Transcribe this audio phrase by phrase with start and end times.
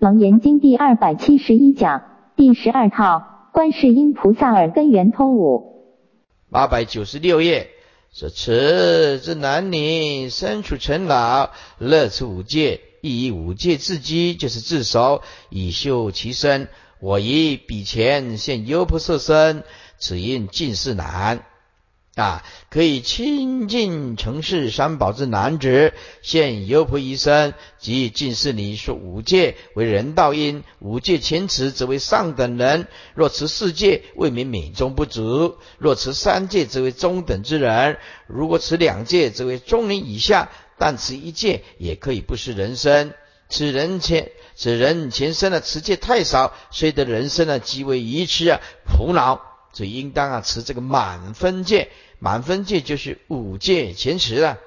[0.00, 2.02] 楞严经第二百七十一讲
[2.34, 5.92] 第十二套观世音菩萨耳根圆通五。
[6.50, 7.68] 八百九十六页
[8.10, 15.20] 说：此之男女身处尘老，乐处五戒，亦以五戒自居，就是自守，
[15.50, 16.68] 以修其身。
[17.02, 19.64] 我以彼前现优婆塞身，
[19.98, 21.44] 此因尽是难。
[22.20, 43.14] 啊，可以亲近城市三宝之男子，现优婆夷身，即近世你说五戒为人道因，五戒前持则为上等人；若持四戒，未免美中不足；若持三戒，则为中等之人；如果持两戒，则为中人以下；但持一戒，也可以不失人身。
[43.48, 49.46] 此人前此人前身的持戒太少，所以的人生呢，极为愚痴啊，苦恼。
[49.72, 54.58] 所以应当啊持这个满分戒，满分戒就是五戒前十了。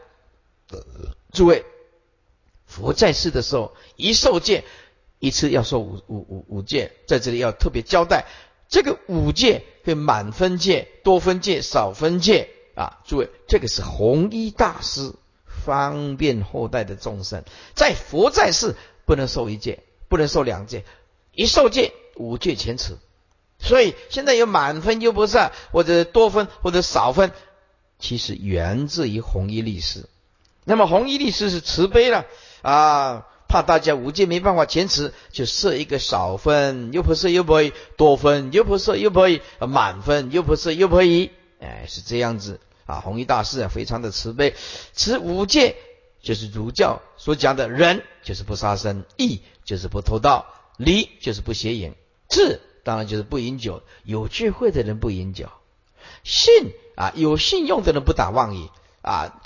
[1.31, 1.63] 诸位，
[2.65, 4.63] 佛在世的时候一受戒，
[5.19, 8.25] 一次要受五五五五戒，在这里要特别交代，
[8.67, 15.13] 这个五戒跟满分戒、多分戒、少分戒啊，诸位，这个是弘一大师
[15.45, 17.43] 方便后代的众生，
[17.75, 18.75] 在佛在世
[19.05, 20.83] 不能受一戒，不能受两戒，
[21.31, 22.97] 一受戒五戒前十。
[23.63, 27.31] 所以现在有满分优不善，或者多分或者少分，
[27.97, 30.05] 其实源自于弘一律师。
[30.65, 32.25] 那么弘一律师是慈悲了
[32.61, 42.99] 啊，怕大家无戒没办法坚持，就设一个少分又不是又不以，多分又不是又不以，满分又不是又不以，哎，是这样子啊。
[42.99, 44.55] 弘一大师啊，非常的慈悲，
[44.93, 45.77] 持五戒
[46.21, 50.45] 就是儒教所讲的仁，就是不杀生；义就是不偷盗；
[50.77, 51.93] 礼就是不邪淫；
[52.27, 52.59] 智。
[52.83, 55.47] 当然就是不饮酒，有智慧的人不饮酒。
[56.25, 58.69] 信啊，有信用的人不打妄语
[59.01, 59.41] 啊。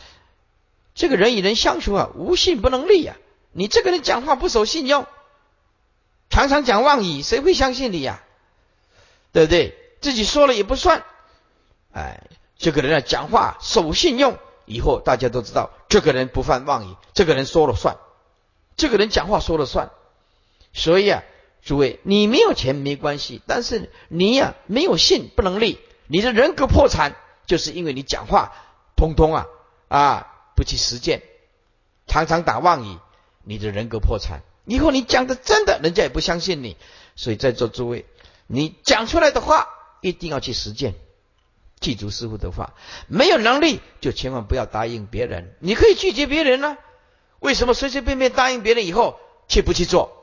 [0.96, 3.16] 这个人与人相处啊，无信不能立啊。
[3.52, 5.06] 你这个人讲话不守信用，
[6.32, 8.24] 常常讲妄语，谁会相信你呀？
[9.32, 9.78] 对不对？
[10.02, 11.04] 自己说了也不算。
[11.94, 17.98] 哎，这个人啊，讲话守信用，以后大家都知道，这个人不犯妄语，这个人说了算，
[18.76, 19.92] 这个人讲话说了算。
[20.74, 21.22] 所以啊。
[21.64, 28.54] 诸位，你没有钱没关系，但是你呀没有信不能立，你的人格破产，就是因为你讲话
[28.96, 29.46] 通通啊
[29.88, 31.22] 啊不去实践，
[32.08, 32.98] 常常打妄语，
[33.44, 34.42] 你的人格破产。
[34.66, 36.78] 以后你讲的真的，人家也不相信你。
[37.16, 38.06] 所以在座诸位，
[38.48, 39.68] 你讲出来的话
[40.02, 40.94] 一定要去实践，
[41.80, 42.74] 记住师傅的话。
[43.08, 46.78] 没有能力就千万不要答应别人，你可以拒绝别人呢。
[47.40, 50.17] 为什么随随便便答应别人以后却不去做？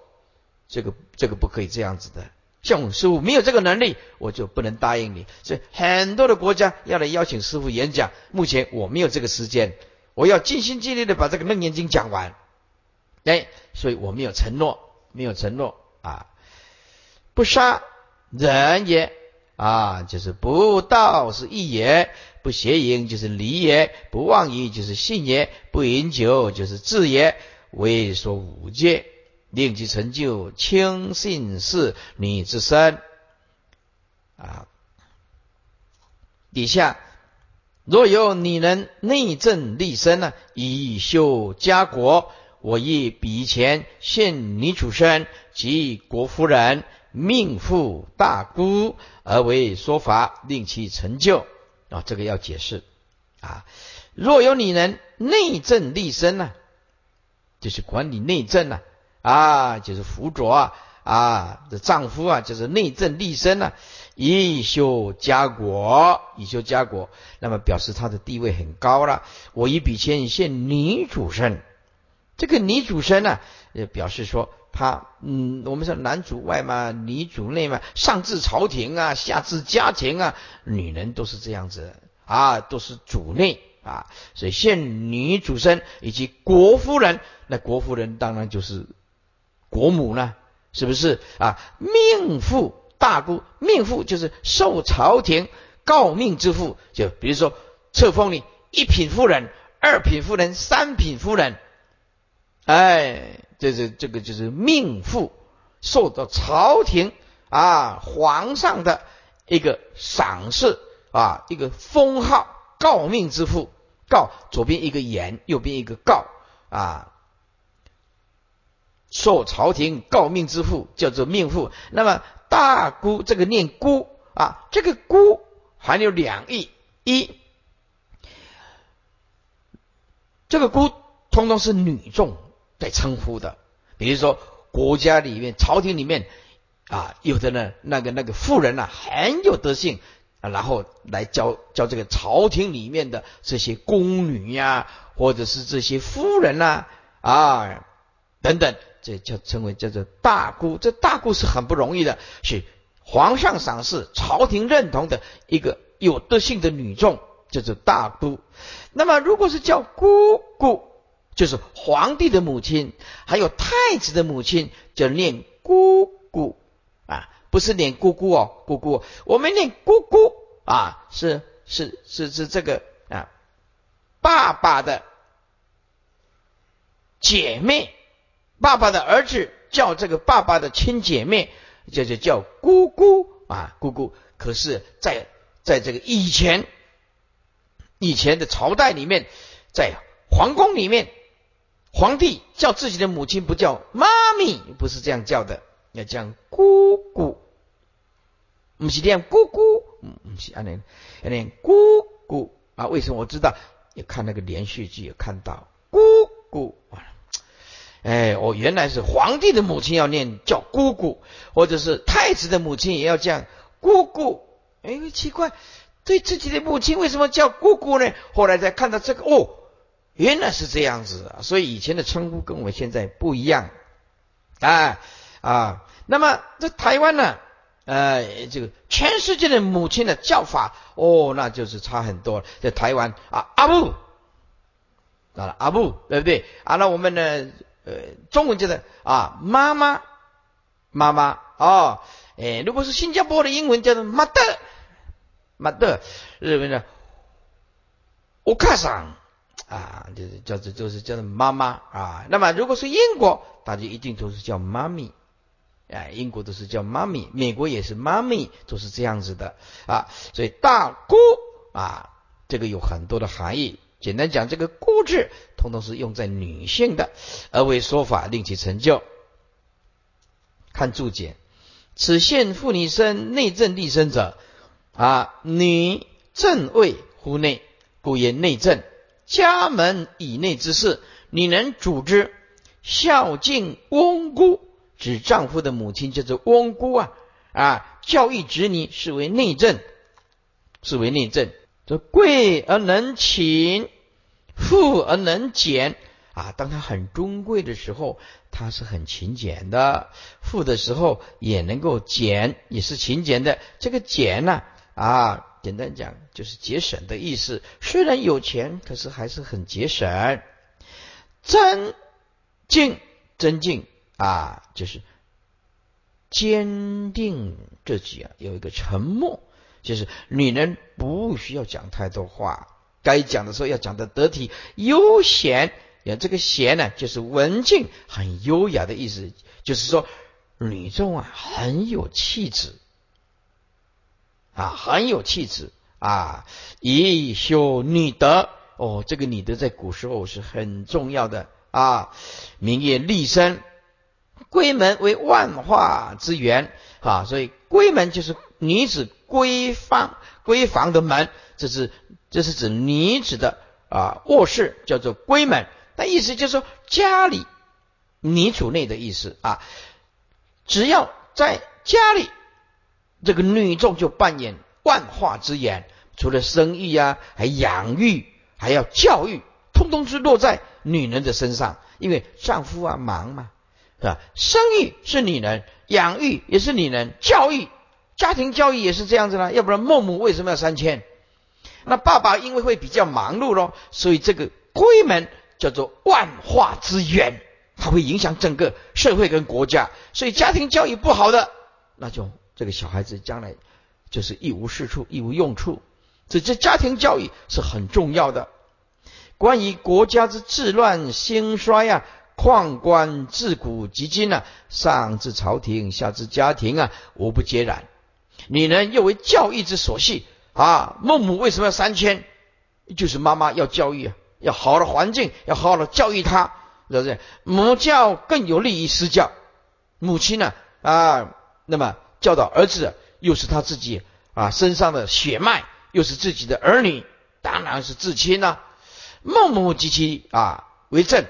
[0.68, 2.24] 这个这个不可以这样子的，
[2.62, 5.26] 像我师傅没有这个能力，我就不能答应你。
[5.42, 9.74] 所以很多的国家要来邀请师傅演讲，目前我没有这个时间，
[10.14, 12.34] 我要尽心尽力的把这个楞严经讲完。
[13.24, 14.78] 哎，所以我没有承诺，
[15.12, 16.26] 没有承诺啊！
[17.34, 17.82] 不杀
[18.30, 19.12] 人也
[19.56, 22.08] 啊，就是不道是义也；
[22.42, 27.36] 不邪淫就是礼也；不妄语就是信也；不饮酒就是智也。
[27.70, 29.06] 为说五戒。
[29.54, 32.98] 令其成就轻信是女之身
[34.36, 34.66] 啊！
[36.52, 36.98] 底下
[37.84, 46.82] 若有女人内政立身呢，以修家国，我亦比前现女主身及国夫人、
[47.12, 51.46] 命妇、大姑而为说法，令其成就
[51.90, 52.02] 啊！
[52.04, 52.82] 这个要解释
[53.40, 53.64] 啊！
[54.14, 56.52] 若有女人内政立身呢，
[57.60, 58.76] 就是管理内政呢。
[58.76, 58.93] 啊，
[59.24, 63.72] 啊就是辅佐啊，啊，这丈夫啊，就是内政立身啊，
[64.14, 67.08] 以修家国，以修家国，
[67.38, 69.22] 那么表示他的地位很高了。
[69.54, 71.62] 我以比前现女主身，
[72.36, 73.40] 这个女主身呢，
[73.72, 81.94] 也表示说他，嗯，我们说男主外嘛，女主内嘛，上至朝廷啊，下至家庭啊，女人都是这样子
[82.26, 84.04] 啊，都是主内啊，
[84.34, 88.86] 所以现女主身以及国夫人，那国夫人当然就是。
[89.74, 90.36] 国母呢？
[90.72, 91.58] 是不是啊？
[91.78, 95.48] 命妇、大姑，命妇就是受朝廷
[95.84, 96.76] 诰命之妇。
[96.92, 97.52] 就比如说
[97.92, 99.48] 册封你一品夫人、
[99.80, 101.56] 二品夫人、三品夫人，
[102.66, 105.32] 哎，这是这个就是命妇，
[105.80, 107.10] 受到朝廷
[107.48, 109.02] 啊皇上的
[109.48, 110.78] 一个赏识
[111.10, 112.46] 啊，一个封号
[112.78, 113.70] 诰命之妇。
[114.08, 116.26] 诰左边一个言，右边一个诰
[116.68, 117.10] 啊。
[119.14, 125.40] 受朝廷诰命之妇叫做命妇，那么大姑这个念姑啊，这个姑
[125.78, 126.68] 含有两义：
[127.04, 127.30] 一，
[130.48, 130.90] 这个姑
[131.30, 132.36] 通通是女众
[132.80, 133.56] 在称呼的，
[133.98, 134.36] 比如说
[134.72, 136.26] 国家里面、朝廷里面
[136.88, 140.00] 啊，有的呢，那个那个妇人呐，很有德性
[140.40, 146.86] 啊，然后来教教这个朝廷里面的这些宫女呀，或者是这些夫人呐
[147.20, 147.84] 啊
[148.42, 148.74] 等等，
[149.04, 150.78] 这叫称为叫做大姑。
[150.78, 152.64] 这大姑是很不容易的，是
[153.04, 157.20] 皇上赏识、朝廷认同的一个有德性的女众，
[157.50, 158.40] 叫做大姑。
[158.92, 160.90] 那么如果是叫姑姑。
[161.36, 162.92] 就是皇帝的母亲，
[163.26, 166.56] 还有太子的母亲，就念姑姑
[167.06, 170.32] 啊，不是念姑姑哦，姑姑，我们念姑姑
[170.64, 173.32] 啊，是是是是这个啊，
[174.20, 175.02] 爸爸的
[177.18, 177.92] 姐妹，
[178.60, 181.50] 爸爸的儿子叫这个爸爸的亲姐妹，
[181.92, 184.14] 就就叫姑姑啊，姑姑。
[184.36, 185.26] 可是，在
[185.62, 186.66] 在这个以前
[187.98, 189.26] 以前的朝代里面，
[189.72, 189.94] 在
[190.30, 191.10] 皇宫里面。
[191.96, 195.62] 皇帝叫自己的母亲不叫妈咪，不是这样叫的，
[195.92, 197.38] 要叫姑姑。
[198.76, 200.82] 不是念姑姑，不是安念，
[201.22, 201.72] 要念姑
[202.26, 202.88] 姑啊？
[202.88, 203.54] 为什么我知道？
[203.94, 206.00] 要看那个连续剧，有看到姑
[206.50, 206.76] 姑。
[208.04, 211.20] 哎，我原来是皇帝的母亲要念叫姑姑，
[211.54, 213.42] 或者是太子的母亲也要叫
[213.80, 214.46] 姑姑。
[214.82, 215.50] 哎，奇怪，
[216.04, 218.12] 对自己的母亲为什么叫姑姑呢？
[218.34, 219.48] 后来才看到这个哦。
[220.12, 223.70] 原来是这样子啊，所以以前的称呼跟我们现在不一样
[224.60, 225.00] 啊
[225.40, 225.82] 啊。
[226.06, 227.36] 那么在台湾呢，
[227.84, 232.44] 呃，这个全世界的母亲的叫法哦，那就是差很多。
[232.60, 233.94] 在台湾啊，阿布
[235.34, 236.76] 啊，阿布对不对啊？
[236.76, 237.50] 那我们呢，
[237.84, 237.92] 呃，
[238.30, 240.02] 中文叫的啊，妈妈
[240.90, 242.00] 妈妈哦，
[242.36, 244.58] 哎，如果是新加坡的英文叫做 mother
[245.58, 246.00] mother，，
[246.40, 246.84] 日本的
[248.42, 249.16] 我卡上。
[249.66, 252.26] 啊，就是叫做就是叫做妈妈啊。
[252.28, 255.12] 那么如果是英国，大家一定都是叫妈咪，
[255.88, 260.08] 哎，英国都是叫妈咪，美国也是妈咪，都是这样子的啊。
[260.34, 261.16] 所以大姑
[261.72, 262.10] 啊，
[262.46, 263.80] 这个有很多的含义。
[264.04, 267.08] 简单讲，这个姑字，通通是用在女性的，
[267.50, 269.02] 而为说法令其成就。
[270.74, 271.36] 看注解，
[271.96, 274.36] 此现妇女身内正立身者
[274.92, 277.62] 啊，女正位乎内，
[278.02, 278.82] 故言内正。
[279.24, 282.30] 家门以内之事，你能主之。
[282.82, 284.60] 孝敬翁姑，
[284.98, 287.12] 指丈夫的母亲叫做翁姑啊
[287.52, 287.98] 啊！
[288.02, 289.78] 教育子女是为内政，
[290.82, 291.48] 是为内政。
[291.86, 293.90] 这贵而能勤，
[294.54, 295.96] 富而能俭
[296.32, 296.52] 啊。
[296.56, 298.18] 当他很尊贵的时候，
[298.50, 300.08] 他是很勤俭的；
[300.42, 303.58] 富的时候也能够俭，也是勤俭的。
[303.78, 304.62] 这个俭呢
[304.94, 305.46] 啊。
[305.64, 307.62] 简单讲就是节省的意思。
[307.80, 310.42] 虽然有钱，可是还是很节省。
[311.42, 311.94] 真
[312.68, 313.00] 静，
[313.38, 313.86] 真静
[314.18, 315.00] 啊，就是
[316.28, 317.56] 坚定
[317.86, 319.42] 自己啊，有一个沉默，
[319.80, 322.73] 就是女人不需要讲太多话，
[323.04, 325.72] 该讲的时候要讲的得体、悠闲。
[326.02, 330.08] 呀，这个闲呢，就是文静、很优雅的意思，就是说
[330.58, 332.74] 女众啊，很有气质。
[334.56, 336.46] 啊，很有气质啊！
[336.78, 342.10] 以修女德哦，这个女德在古时候是很重要的啊。
[342.60, 343.64] 名业立身，
[344.52, 351.90] 闺门为万化之源啊，所以闺门就是女子闺房闺房的门，这是
[352.34, 355.68] 这是指女子的啊卧室，叫做闺门。
[355.94, 357.46] 那意思就是说家里
[358.18, 359.62] 女主内的意思啊，
[360.66, 362.28] 只要在家里。
[363.24, 368.26] 这个女众就扮演万化之言，除了生育啊，还养育，
[368.56, 369.40] 还要教育，
[369.72, 371.76] 通通是落在女人的身上。
[371.98, 373.50] 因为丈夫啊忙嘛，
[374.00, 374.18] 是吧？
[374.34, 377.68] 生育是女人，养育也是女人，教育
[378.16, 379.52] 家庭教育也是这样子啦。
[379.52, 381.04] 要不然孟母为什么要三千？
[381.84, 387.40] 那爸爸因为会比较忙碌咯，所以这个闺门叫做万化之源，
[387.76, 389.90] 它会影响整个社会跟国家。
[390.12, 391.50] 所以家庭教育不好的，
[391.96, 392.30] 那就。
[392.56, 393.56] 这个小孩子将来
[394.10, 395.82] 就是一无是处、一无用处，
[396.28, 398.46] 所以这家庭教育是很重要的。
[399.38, 402.04] 关于国家之治乱兴衰啊，
[402.36, 407.88] 况观自古及今啊，上至朝廷，下至家庭啊，无不皆然。
[408.46, 410.24] 你呢，又为教育之所系
[410.54, 410.96] 啊？
[411.02, 412.24] 孟母为什么要三千？
[412.96, 416.54] 就是妈妈要教育啊，要好的环境，要好好的教育他，
[416.90, 417.20] 是不是？
[417.44, 419.30] 母教更有利于私教。
[419.98, 421.34] 母亲呢啊，
[421.66, 421.96] 那么。
[422.20, 424.00] 教导儿子，又是他自己
[424.32, 427.04] 啊身上的血脉，又是自己的儿女，
[427.42, 428.62] 当然是至亲了。
[429.22, 431.26] 孟母及其啊为政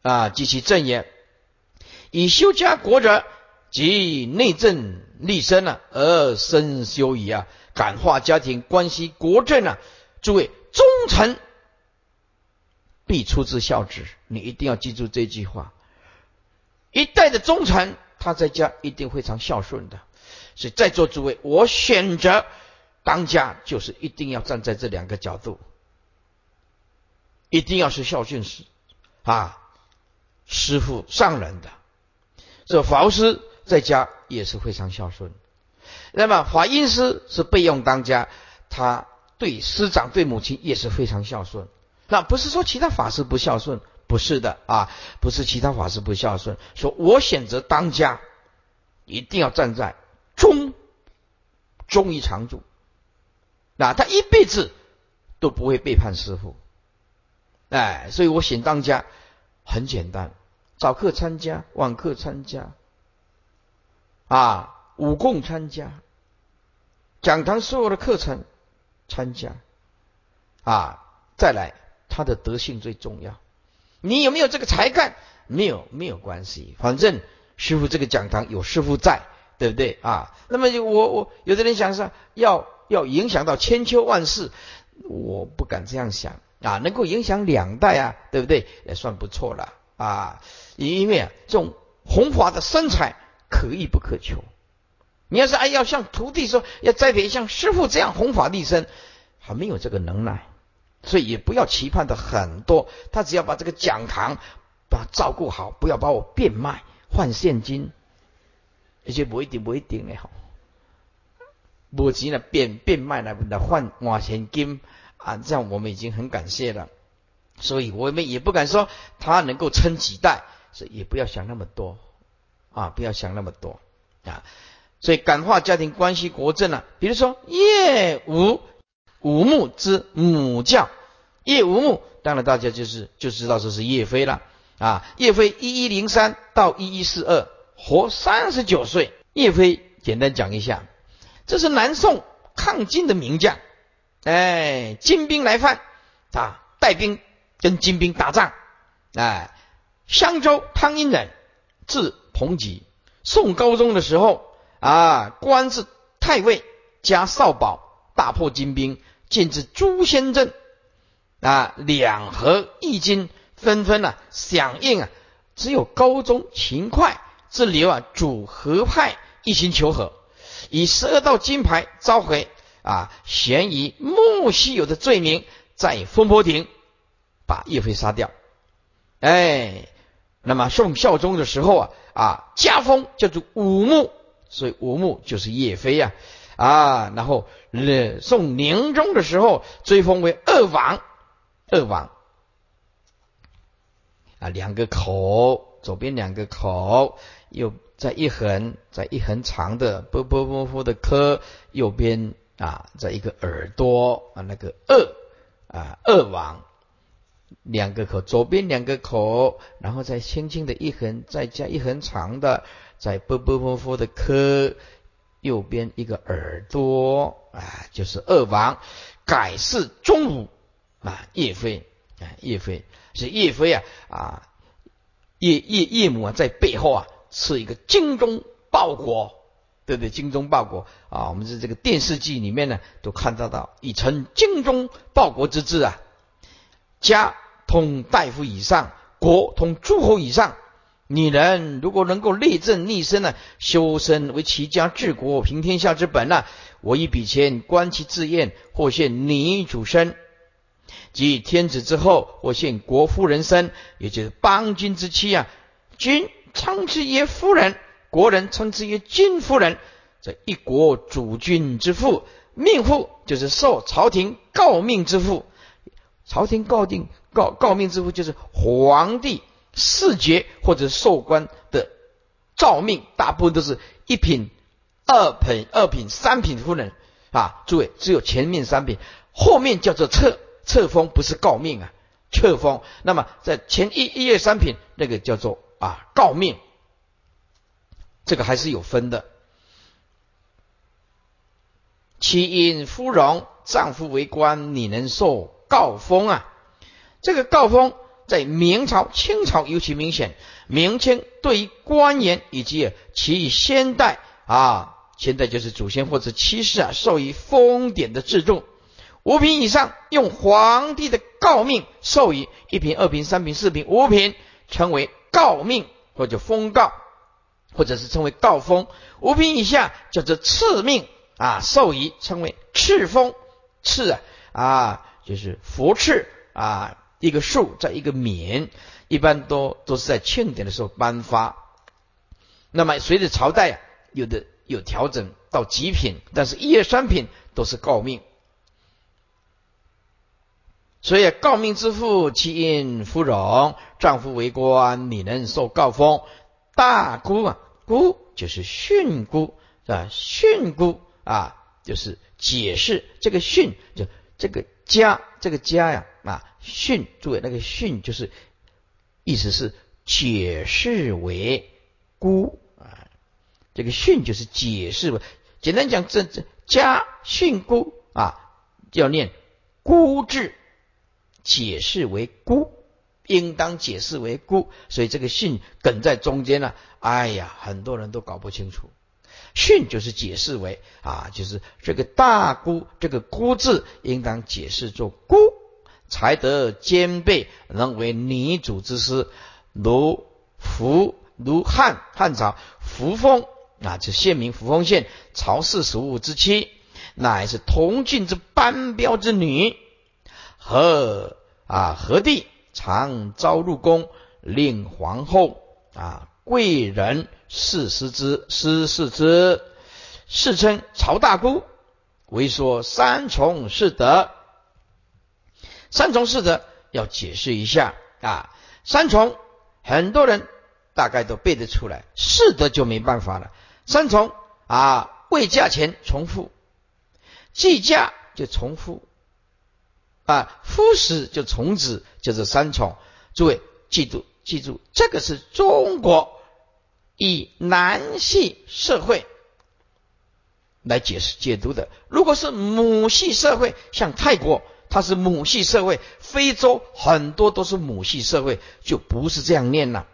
[0.00, 1.06] 啊及其正也，
[2.10, 3.26] 以修家国者，
[3.70, 9.78] 即内政立身啊，而身修矣啊，感化家庭关系国政啊。
[10.20, 11.38] 诸位忠臣
[13.06, 15.72] 必出自孝子，你一定要记住这句话。
[16.90, 20.00] 一代的忠臣，他在家一定非常孝顺的。
[20.56, 22.44] 所以在座诸位，我选择
[23.04, 25.60] 当家，就是一定要站在这两个角度，
[27.50, 28.64] 一定要是孝顺师
[29.22, 29.58] 啊，
[30.46, 31.70] 师傅上人的。
[32.64, 35.32] 这法师在家也是非常孝顺。
[36.12, 38.28] 那么法印师是备用当家，
[38.70, 39.06] 他
[39.38, 41.68] 对师长、对母亲也是非常孝顺。
[42.08, 46.56] 那不是说其他法师不孝顺，不是的啊，不是其他法师不孝顺。
[46.74, 48.20] 说我选择当家，
[49.04, 49.96] 一定要站在
[50.36, 50.72] 忠
[51.88, 52.62] 忠于常住。
[53.76, 54.72] 那他一辈子
[55.40, 56.56] 都不会背叛师傅。
[57.68, 59.04] 哎，所以我选当家
[59.64, 60.30] 很简单。
[60.78, 62.70] 早课参加，晚课参加，
[64.28, 66.00] 啊，五供参加，
[67.22, 68.44] 讲堂所有的课程
[69.08, 69.56] 参加，
[70.64, 71.04] 啊，
[71.36, 71.74] 再来
[72.08, 73.38] 他的德性最重要。
[74.00, 75.14] 你有没有这个才干？
[75.46, 77.20] 没有，没有关系，反正
[77.56, 79.22] 师傅这个讲堂有师傅在，
[79.58, 80.34] 对不对啊？
[80.48, 84.50] 那么我我有的人想说要要影响到千秋万世，
[85.04, 88.66] 我不敢这样想啊，能够影响两代啊，对不对？
[88.84, 89.72] 也算不错了。
[89.96, 90.42] 啊，
[90.76, 91.74] 因为啊，这种
[92.04, 93.14] 弘法的身材
[93.48, 94.42] 可遇不可求。
[95.28, 98.86] 你要是哎要像徒弟说要栽培像师傅这样弘法立身，
[99.40, 100.46] 还没有这个能耐，
[101.02, 102.88] 所以也不要期盼的很多。
[103.12, 104.38] 他只要把这个讲堂
[104.88, 107.90] 把照顾好，不要把我变卖换现金，
[109.04, 110.30] 而且不一定不一定的哈，
[111.96, 114.80] 不急呢变变卖来来换换现金
[115.16, 116.88] 啊，这样我们已经很感谢了。
[117.58, 121.98] 所以我们也不敢说他能够撑几代，所以也不要想那么多
[122.72, 123.80] 啊，不要想那么多
[124.24, 124.44] 啊。
[125.00, 128.60] 所以感化家庭关系国政啊，比如说叶无
[129.20, 130.88] 五木之母教，
[131.44, 134.42] 叶无木，当然大家就是就知道这是叶飞了
[134.78, 135.04] 啊。
[135.16, 139.12] 叶飞一一零三到一一四二，活三十九岁。
[139.32, 140.84] 叶飞简单讲一下，
[141.46, 142.24] 这是南宋
[142.54, 143.58] 抗金的名将，
[144.24, 145.80] 哎，金兵来犯
[146.32, 147.18] 啊，带兵。
[147.58, 148.52] 跟金兵打仗，
[149.14, 149.50] 哎，
[150.06, 151.30] 襄州汤阴人，
[151.86, 152.82] 字鹏举。
[153.24, 154.45] 宋高宗的时候
[154.80, 155.86] 啊，官至
[156.20, 156.64] 太尉
[157.02, 160.52] 加少保，大破金兵，进至朱仙镇
[161.40, 165.08] 啊，两河义军纷纷啊响应啊，
[165.54, 170.12] 只有高宗勤快自留啊主和派一心求和，
[170.70, 172.48] 以十二道金牌召回
[172.82, 176.66] 啊，嫌疑莫须有的罪名，在风波亭。
[177.48, 178.32] 把叶飞杀掉，
[179.20, 179.86] 哎，
[180.42, 184.10] 那么宋孝宗的时候啊啊，加封叫做武穆，
[184.48, 186.12] 所以武穆就是叶飞呀
[186.56, 187.46] 啊，然后
[188.20, 191.00] 宋宁宗的时候追封为二王，
[191.68, 192.10] 二王。
[194.38, 201.40] 啊，两个口，左边两个口，右在一横，在一横长的啵啵啵啵的科，
[201.72, 206.62] 右边啊，在一个耳朵啊，那个二啊，二王。
[207.62, 212.64] 两个口，左边两个口，然后再轻轻的一横，再加一横长的，
[212.98, 214.74] 再啵啵啵啵的科，
[215.40, 218.78] 右边一个耳朵啊，就是二王，
[219.24, 220.48] 改是中午
[221.00, 221.86] 啊，叶飞
[222.20, 222.84] 啊，叶飞
[223.14, 224.42] 是叶飞啊啊，
[225.38, 229.34] 叶叶叶母啊，在背后啊，是一个精忠报国，
[229.84, 230.10] 对不对？
[230.10, 236.00] 精忠报国啊，我们在这个电视剧里面呢，都看得到，已成精忠报国之志啊。
[236.98, 237.36] 家
[237.66, 240.56] 通大夫以上，国通诸侯以上。
[241.08, 246.44] 女人如果能够立正立身呢，修身为齐家治国平天下之本呢，
[246.80, 250.16] 我一笔钱观其自愿，或现女主身，
[251.12, 255.46] 即天子之后，或现国夫人身，也就是邦君之妻啊。
[255.96, 257.76] 君称之曰夫人，
[258.10, 259.78] 国人称之曰君夫人。
[260.20, 265.46] 这一国主君之父，命妇就是受朝廷诰命之父。
[266.24, 269.42] 朝廷告定告告命之父，就是皇帝
[269.76, 271.88] 四爵或者受官的
[272.56, 274.50] 诏命，大部分都是一品、
[275.06, 276.92] 二品、二品、三品夫人
[277.30, 277.62] 啊。
[277.68, 278.98] 诸位，只有前面三品，
[279.32, 281.92] 后面叫做册册封，不是告命啊，
[282.32, 282.82] 册封。
[283.02, 286.56] 那么在前一一二三品那个叫做啊告命，
[288.24, 289.26] 这个还是有分的。
[292.18, 295.52] 其因夫荣，丈夫为官，你能受？
[295.68, 296.48] 告封啊，
[297.22, 297.92] 这个告封
[298.26, 300.34] 在明朝、清朝尤其明显。
[300.66, 308.64] 明清对于官员以及其先代啊，现在就是祖先或者妻室啊，授予封典的制度。
[309.22, 314.34] 五品以上用皇帝的诰命授予一品、二品、三品、四品、五品，
[314.68, 316.92] 称为诰命或者封诰，
[317.74, 318.86] 或者是称为诰封。
[319.20, 323.34] 五品以下叫做赐命啊，授予称为赐封。
[323.82, 324.20] 赐啊
[324.52, 328.70] 啊，就是佛赐啊，一个数在一个免，
[329.08, 331.56] 一般都都是在庆典的时候颁发。
[332.70, 333.78] 那么随着朝代啊，
[334.12, 338.20] 有的有调整到极品，但是一二三品都是诰命。
[341.02, 346.20] 所以诰命之父，其因夫荣，丈夫为官，女人受诰封。
[346.74, 349.56] 大姑啊，姑就是训姑
[349.86, 354.06] 啊，训姑啊，就是解释这个训，就
[354.36, 356.06] 这个家，这个家呀，
[356.66, 358.30] 训，诸位那个训就是
[359.24, 361.70] 意思是解释为
[362.18, 363.08] 孤啊，
[363.74, 365.20] 这个训就是解释为
[365.60, 368.38] 简单讲，这这家训孤啊，
[368.92, 369.30] 要念
[369.82, 370.52] 孤字。
[371.48, 372.72] 解释为孤，
[373.28, 376.74] 应当解释为孤，所以这个训梗在中间呢。
[376.98, 378.90] 哎呀，很多人都搞不清楚，
[379.54, 385.36] 训就是解释为啊，就是这个大孤，这个孤字应当解释作孤，
[386.08, 389.28] 才得兼备，能为女主之师，
[389.72, 390.26] 如
[390.58, 393.44] 福如汉汉朝扶风
[393.82, 396.70] 啊，就县名扶风县曹氏属物之妻，
[397.14, 399.76] 乃是同郡之班标之女。
[400.58, 401.36] 和
[401.66, 404.08] 啊，何帝常招入宫，
[404.40, 405.62] 令皇后
[405.94, 409.60] 啊、贵人侍师之，师侍之，
[410.26, 411.62] 世称曹大姑。
[412.26, 414.30] 为说三重是德，
[415.96, 418.54] 三重四德要解释一下啊。
[418.84, 419.34] 三重
[419.82, 420.46] 很多人
[420.92, 423.50] 大概都背得出来，四德就没办法了。
[423.86, 424.30] 三重
[424.66, 426.52] 啊，未嫁前重复，
[427.54, 429.08] 计价就重复。
[430.26, 432.94] 啊，夫死就从子，就是三重。
[433.32, 436.42] 诸位记住，记住，这个是中国
[437.16, 439.24] 以男系社会
[440.82, 441.88] 来解释解读的。
[442.08, 450.06] 如果是母系社会，像泰国，它是母系社会；非洲很多都是母系社会，就不是这样念了，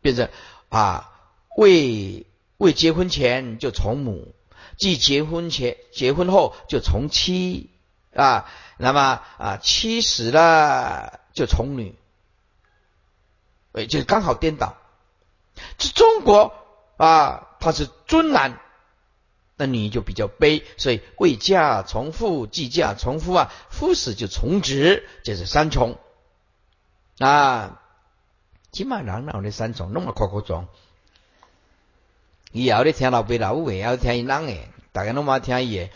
[0.00, 0.28] 变成
[0.68, 1.12] 啊，
[1.56, 4.34] 未未结婚前就从母，
[4.76, 7.70] 即结婚前结婚后就从妻
[8.14, 8.50] 啊。
[8.82, 11.94] 那么啊，妻死了就从女，
[13.72, 14.78] 哎，就刚好颠倒。
[15.76, 16.54] 这中国
[16.96, 18.58] 啊，它是尊男，
[19.60, 25.98] 那你就比较悲，所以未嫁从父，继嫁从夫啊，夫死就从子，这是三重
[27.18, 27.82] 啊。
[28.72, 30.66] 起码人老的三重，那么夸夸张。
[32.52, 35.92] 以后你听老辈老话，要听伊人诶，大家拢嘛听伊诶，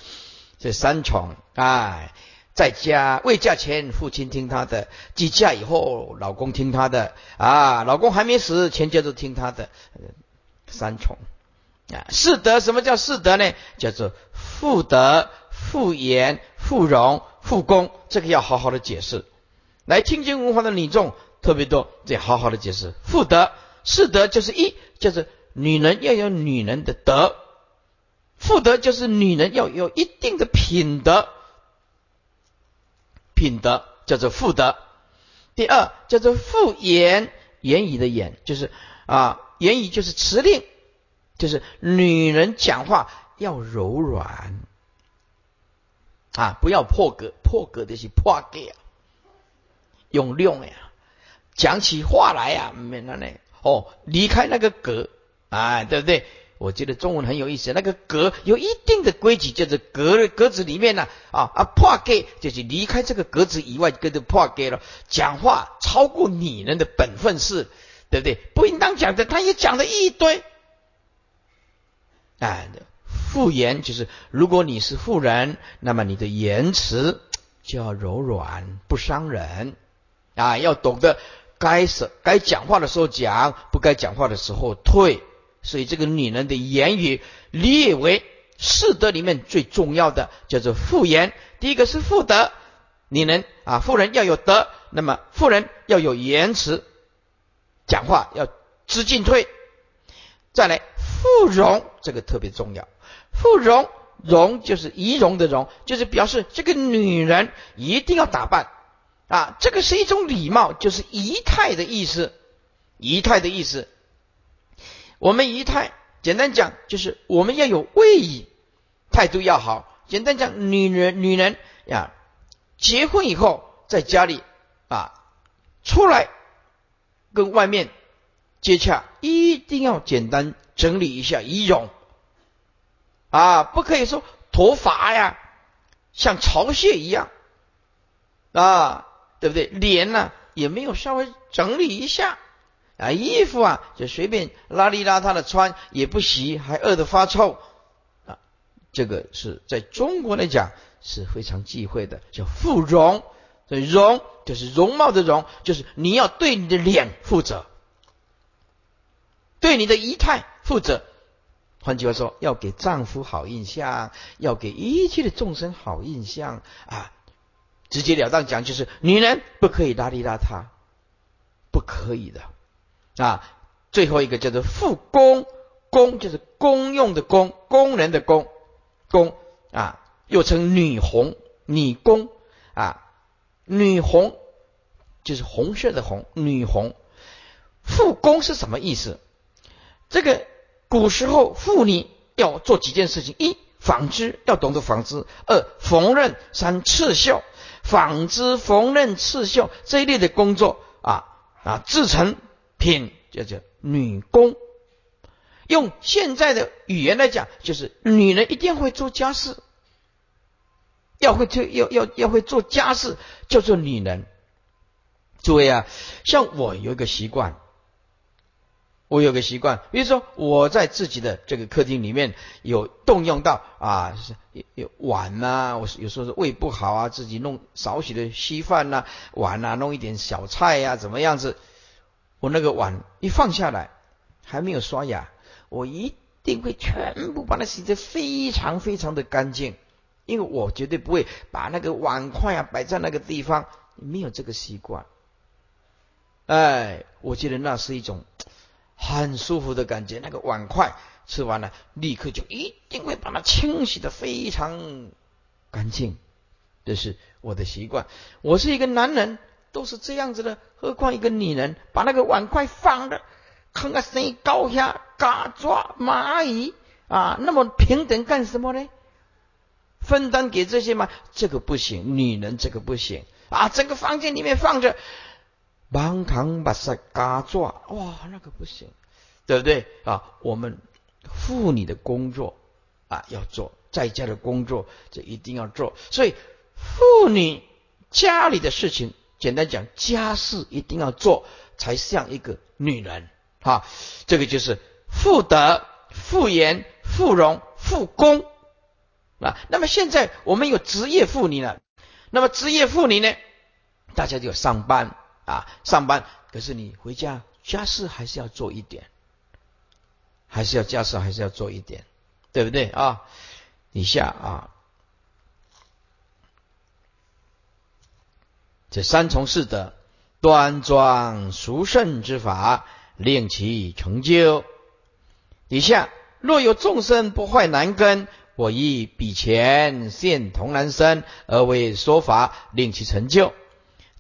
[0.59, 2.13] 这三重啊。
[2.53, 7.15] 在家未嫁前，父亲听他的；即嫁以后，老公听他的。
[7.39, 9.71] 啊，老公还没死，全家都听他的。
[10.67, 11.17] 三重
[11.93, 13.53] 啊，四德什么叫四德呢？
[13.77, 17.91] 叫做妇德、妇言、妇容、妇功。
[18.09, 19.25] 这个要好好的解释。
[19.85, 22.95] 来听经文化的女众特别多，得好好的解释。
[23.05, 23.53] 妇德、
[23.85, 27.35] 四德就是一，就是女人要有女人的德；
[28.39, 31.29] 妇德就是女人要有一定的品德。
[33.35, 34.77] 品德叫做妇德，
[35.55, 38.71] 第二叫做妇言，言语的言就是
[39.07, 40.63] 啊，言语就是辞令，
[41.39, 44.61] 就是女人讲话要柔软
[46.35, 48.59] 啊，不要破格，破格的是破格，
[50.11, 50.73] 用量呀，
[51.55, 53.27] 讲起话来呀，没那呢
[53.63, 55.09] 哦，离开那个格
[55.49, 56.27] 啊，对不对？
[56.59, 64.81] 我觉得中文很有意思，那个格有一定的规矩，就是格格子里面呢啊啊破格就是离开这个格子以外，跟着破格了。
[65.09, 67.69] 讲话超过女人的本分是，
[68.09, 68.37] 对不对？
[68.55, 70.43] 不应当讲的，他也讲了一堆。
[72.45, 72.69] 哎，
[73.07, 77.23] 妇言就是如果你是妇人，那么你的言辞
[77.63, 79.77] 就要柔软，不伤人
[80.35, 81.19] 啊，要懂得
[81.59, 85.23] 该是该讲话的时候讲，不该讲话的时候退。
[85.63, 88.23] 所以，这个女人的言语列为
[88.59, 91.33] 四德里面最重要的，叫做妇言。
[91.59, 92.53] 第一个是妇德，
[93.09, 96.85] 女人啊，妇人要有德，那么妇人要有言辞，
[97.87, 98.47] 讲话要
[98.87, 99.49] 知进退。
[100.53, 100.83] 再来，
[101.25, 102.87] 妇容这个特别重要，
[103.33, 103.89] 妇容
[104.23, 108.69] 容就是仪容的容，就是表示这个女人一定要打扮，
[109.29, 112.35] 啊，这个是一种礼貌，就是仪态的意思。
[112.99, 113.89] 仪态的意思，
[115.19, 118.47] 我们仪态简单讲就是我们要有位仪，
[119.11, 119.91] 态度要好。
[120.07, 121.57] 简单讲，女人女人
[121.87, 122.13] 呀，
[122.77, 124.43] 结婚以后在家里
[124.89, 125.15] 啊，
[125.83, 126.29] 出来
[127.33, 127.89] 跟外面
[128.61, 131.89] 接洽，一定要简单整理一下仪容
[133.31, 135.39] 啊，不可以说头发呀
[136.13, 137.29] 像巢穴一样
[138.53, 139.09] 啊。
[139.41, 139.67] 对不对？
[139.67, 142.39] 脸呢也没有稍微整理一下
[142.97, 147.59] 啊，衣服啊就随便邋里邋遢的穿，也不洗，还饿得发臭
[148.25, 148.39] 啊。
[148.95, 150.71] 这个是在中国来讲
[151.03, 153.23] 是非常忌讳的，叫妇容。
[153.69, 157.67] 所以容就是容貌的容，就是你要对你的脸负责，
[159.61, 161.03] 对你的仪态负责。
[161.81, 167.13] 换句话说，要给丈夫好印象，要给一切的众生好印象啊。
[167.91, 170.65] 直截了当讲，就是女人不可以邋里邋遢，
[171.71, 172.41] 不可以的
[173.23, 173.45] 啊。
[173.93, 175.47] 最后一个叫做妇工，
[175.91, 178.49] 工就是公用的工，工人的工，
[179.11, 179.37] 工
[179.71, 182.31] 啊，又称女红、女工
[182.73, 183.03] 啊。
[183.67, 184.37] 女红
[185.23, 186.95] 就是红色的红，女红。
[187.83, 189.21] 妇工是什么意思？
[190.09, 190.47] 这个
[191.01, 197.43] 古时候妇女要做几件事情：一纺织，要懂得纺织；二缝纫；三刺绣。
[197.83, 201.25] 纺织、缝纫、刺绣这一类的工作啊
[201.63, 202.37] 啊，制成
[202.79, 204.57] 品叫做女工。
[205.67, 209.59] 用现在的语言来讲，就是女人一定会做家事，
[211.19, 214.25] 要会做要要要会做家事，叫做女人。
[215.43, 215.87] 诸位啊，
[216.25, 217.61] 像我有一个习惯。
[219.15, 224.17] 我有个习惯，比如说我在自己的这个客厅里面有动用到啊，
[224.75, 231.57] 有碗呐，我有时候是胃不好啊，自己弄少许的稀饭呐，碗呐，弄一点小菜呀，怎么样子？
[232.41, 233.91] 我那个碗一放下来，
[234.45, 235.29] 还没有刷牙，
[235.69, 239.77] 我一定会全部把它洗得非常非常的干净，
[240.27, 245.07] 因为我绝对不会把那个碗筷啊摆在那个地方，没有这个习惯。
[246.47, 248.25] 哎，我觉得那是一种。
[248.97, 250.95] 很舒服的感觉，那个碗筷
[251.27, 255.11] 吃完了，立刻就一定会把它清洗的非常
[255.71, 256.17] 干净，
[256.85, 258.07] 这是我的习惯。
[258.43, 259.39] 我是一个男人，
[259.73, 263.23] 都是这样子的，何况一个女人，把那个碗筷放的，
[263.73, 266.75] 看个谁高下，嘎抓蚂蚁
[267.09, 268.89] 啊，那么平等干什么呢？
[270.01, 271.09] 分担给这些吗？
[271.33, 273.71] 这个不行，女人这个不行啊！
[273.71, 274.97] 整个房间里面放着。
[275.95, 278.89] 满扛把塞嘎抓，哇，那个不行，
[279.47, 280.25] 对不对啊？
[280.41, 280.77] 我们
[281.33, 282.57] 妇女的工作
[283.07, 285.93] 啊要做，在家的工作这一定要做。
[286.11, 286.35] 所以
[286.75, 287.63] 妇女
[288.11, 291.47] 家里的事情，简单讲，家事一定要做，
[291.79, 293.31] 才像一个女人
[293.61, 293.87] 啊。
[294.27, 298.45] 这个就是妇德、妇言、妇容、妇功
[299.39, 299.57] 啊。
[299.69, 301.81] 那么现在我们有职业妇女了，
[302.31, 303.33] 那么职业妇女呢，
[304.17, 305.17] 大家就上班。
[305.45, 309.05] 啊，上班可是你回家家事还是要做一点，
[310.47, 312.05] 还是要家事还是要做一点，
[312.53, 313.23] 对不对啊？
[313.93, 314.71] 以下啊，
[318.91, 319.95] 这三从四德，
[320.41, 324.65] 端庄殊胜之法，令其成就。
[325.69, 333.53] 底下若有众生不坏男根，我以比前现童男身而为说法，令其成就。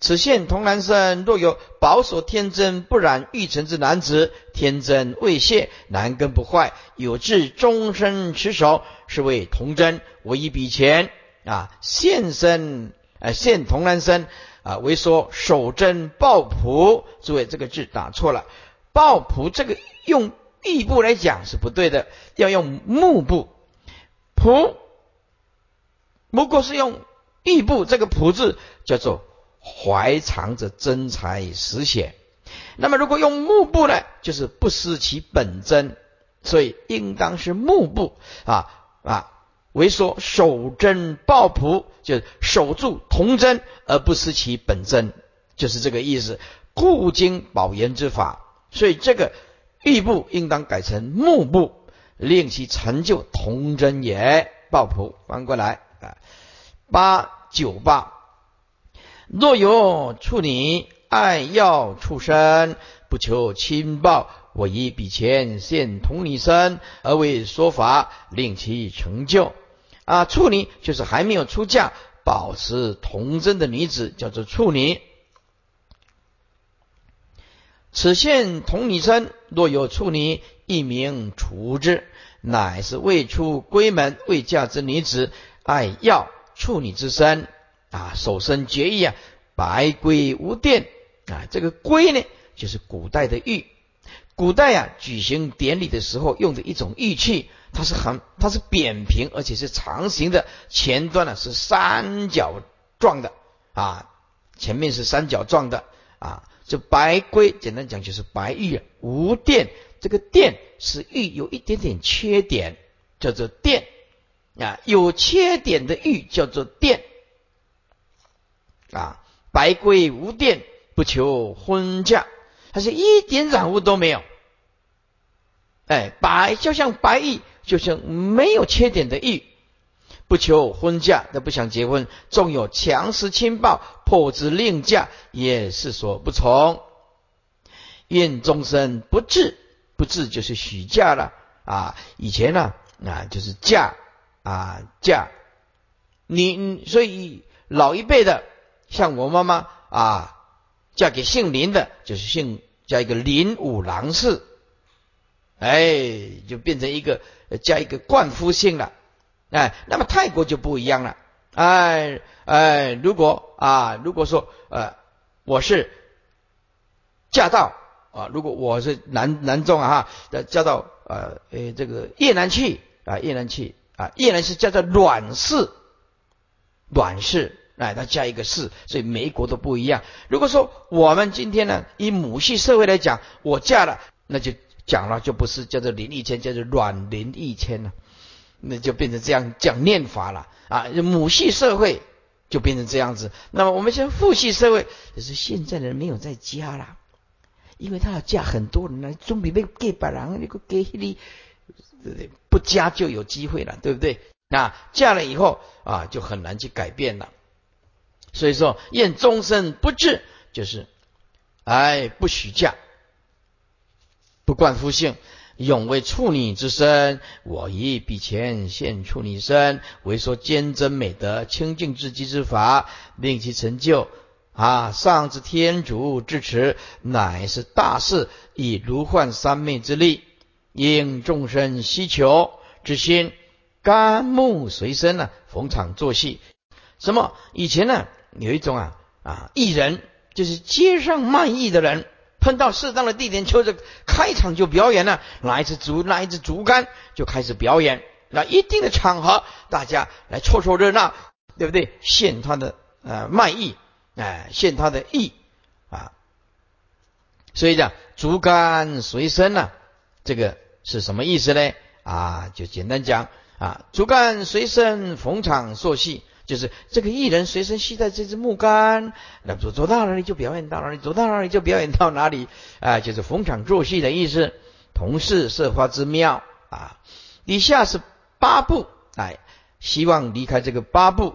[0.04, 10.02] 此现童男身，若有保守天真不染欲尘之男子，天真未泄，男根不坏，有志终身持守，是为童真。
[10.22, 11.08] 我以比前
[11.46, 14.26] 啊现身，呃现童男身
[14.62, 17.06] 啊为说守贞抱朴。
[17.22, 18.44] 诸位这个字打错了，
[18.92, 20.32] 抱朴这个用
[20.64, 23.48] 玉部来讲是不对的，要用木部。
[24.34, 24.76] 朴
[26.30, 27.00] 不过是用
[27.42, 29.24] 玉部这个朴字叫做。
[29.64, 32.14] 怀藏着真才实显，
[32.76, 35.96] 那么如果用木布呢，就是不失其本真，
[36.42, 38.68] 所以应当是木布啊
[39.02, 39.30] 啊，
[39.72, 45.14] 为说守真抱朴，就是守住童真而不失其本真，
[45.56, 46.38] 就是这个意思。
[46.74, 49.32] 故经保言之法，所以这个
[49.82, 51.72] 玉部应当改成木部，
[52.18, 54.50] 令其成就童真也。
[54.70, 56.18] 抱朴翻过来啊，
[56.90, 58.12] 八九八。
[59.36, 62.76] 若有处女爱要畜生，
[63.08, 69.52] 不求亲报，我以笔钱现同女身而为说法，令其成就。
[70.04, 71.92] 啊，处女就是还没有出嫁，
[72.24, 75.00] 保持童真的女子，叫做处女。
[77.90, 82.06] 此现童女身，若有处女，一名除之，
[82.40, 85.32] 乃是未出闺门未嫁之女子，
[85.64, 87.48] 爱要处女之身
[87.94, 89.14] 啊，守身节义啊，
[89.54, 90.88] 白龟无殿
[91.26, 92.24] 啊，这个龟呢，
[92.56, 93.66] 就是古代的玉。
[94.34, 102.62] 古代啊，举行典礼的时候用的一种玉器，它是很，它是扁平，而且是长形的，前端呢是三角
[102.98, 103.30] 状的
[103.74, 104.10] 啊，
[104.58, 105.84] 前面是三角状的
[106.18, 106.42] 啊。
[106.66, 109.70] 这白龟，简单讲就是白玉，无殿。
[110.00, 112.76] 这个殿是玉有一点点缺点，
[113.20, 113.86] 叫做殿
[114.58, 114.80] 啊。
[114.84, 117.04] 有缺点的玉叫做殿
[118.94, 119.20] 啊。
[119.52, 120.62] 白龟无电，
[120.94, 122.26] 不求婚嫁，
[122.72, 124.22] 他是一点染污都没有。
[125.86, 129.44] 哎，白就像白玉，就像没有缺点的玉。
[130.26, 132.08] 不求婚嫁，他不想结婚。
[132.30, 136.80] 纵有强势亲暴，迫之令嫁，也是所不从。
[138.08, 139.56] 愿终身不至，
[139.96, 141.32] 不至就是许嫁了
[141.64, 141.94] 啊。
[142.16, 142.72] 以前呢
[143.04, 143.94] 啊，就是嫁
[144.42, 145.28] 啊嫁。
[146.26, 148.44] 你所以老一辈的，
[148.94, 150.36] 像我妈妈啊，
[150.94, 154.40] 嫁给姓林的，就是姓加一个林五郎氏，
[155.58, 157.20] 哎，就变成一个
[157.60, 158.92] 加一个冠夫姓了。
[159.50, 161.16] 哎，那么泰国就不一样了。
[161.54, 164.94] 哎哎，如果啊，如果说呃，
[165.44, 165.90] 我是
[167.32, 167.72] 嫁到
[168.12, 175.68] 啊，如果我是男男中啊哈，嫁到呃诶这个越南去啊，越南去啊，越南是叫做阮氏，
[176.88, 180.02] 阮氏，哎，他加一个四，所以每一国都不一样。
[180.28, 184.52] 如果说我们今天呢，以母系社会来讲，我嫁了，那就
[184.86, 187.92] 讲了，就不是叫做林义谦，叫做阮林义谦了。
[188.66, 190.86] 那就变成这样讲念法了啊！
[191.02, 192.00] 母系社会
[192.48, 193.30] 就变成这样子。
[193.50, 196.96] 那么我们现在父系社会，就是现在的人没有在家了，
[197.76, 201.18] 因为他要嫁很多人呢，总比被给白人那个给你
[202.48, 204.18] 不加就有机会了，对不对？
[204.48, 207.28] 那嫁了以后啊，就很难去改变了。
[208.34, 210.20] 所以说，愿终身不治，
[210.52, 210.86] 就是
[211.64, 212.74] 哎不许嫁，
[214.44, 215.16] 不冠夫姓。
[215.56, 224.08] 永为处女之身，我以彼前现处女身，为说坚贞美德、清净至极之法，令其成就。
[224.52, 230.24] 啊，上至天主至持，乃是大事，以如幻三昧之力，
[230.72, 232.50] 应众生希求
[232.82, 233.32] 之心，
[233.80, 236.40] 甘木随身呢，逢场作戏。
[236.98, 237.32] 什么？
[237.52, 240.02] 以前呢，有一种啊啊艺人，
[240.34, 242.06] 就是街上卖艺的人。
[242.40, 243.74] 碰到适当的地点，就着
[244.06, 248.02] 开场就表演了，拿一支竹，拿一支竹竿就开始表演。
[248.28, 251.14] 那一定的场合，大家来凑凑热闹，
[251.56, 251.94] 对不对？
[252.02, 253.76] 献他的呃卖艺，
[254.16, 255.32] 哎，献他的艺
[255.88, 256.12] 啊。
[257.54, 259.70] 所以讲竹竿随身呢，
[260.22, 261.72] 这个是什么意思呢？
[262.02, 266.22] 啊，就简单讲啊，竹竿随身逢场作戏。
[266.46, 272.48] 就是这个艺人随身携带这支木杆，那走走到哪里就表演到哪里，走到哪里就表演到哪里，
[272.80, 274.52] 啊，就是逢场作戏的意思。
[274.92, 276.98] 同是设花之妙啊。
[277.44, 278.00] 以下是
[278.38, 279.38] 八步，哎，
[279.80, 281.34] 希望离开这个八步。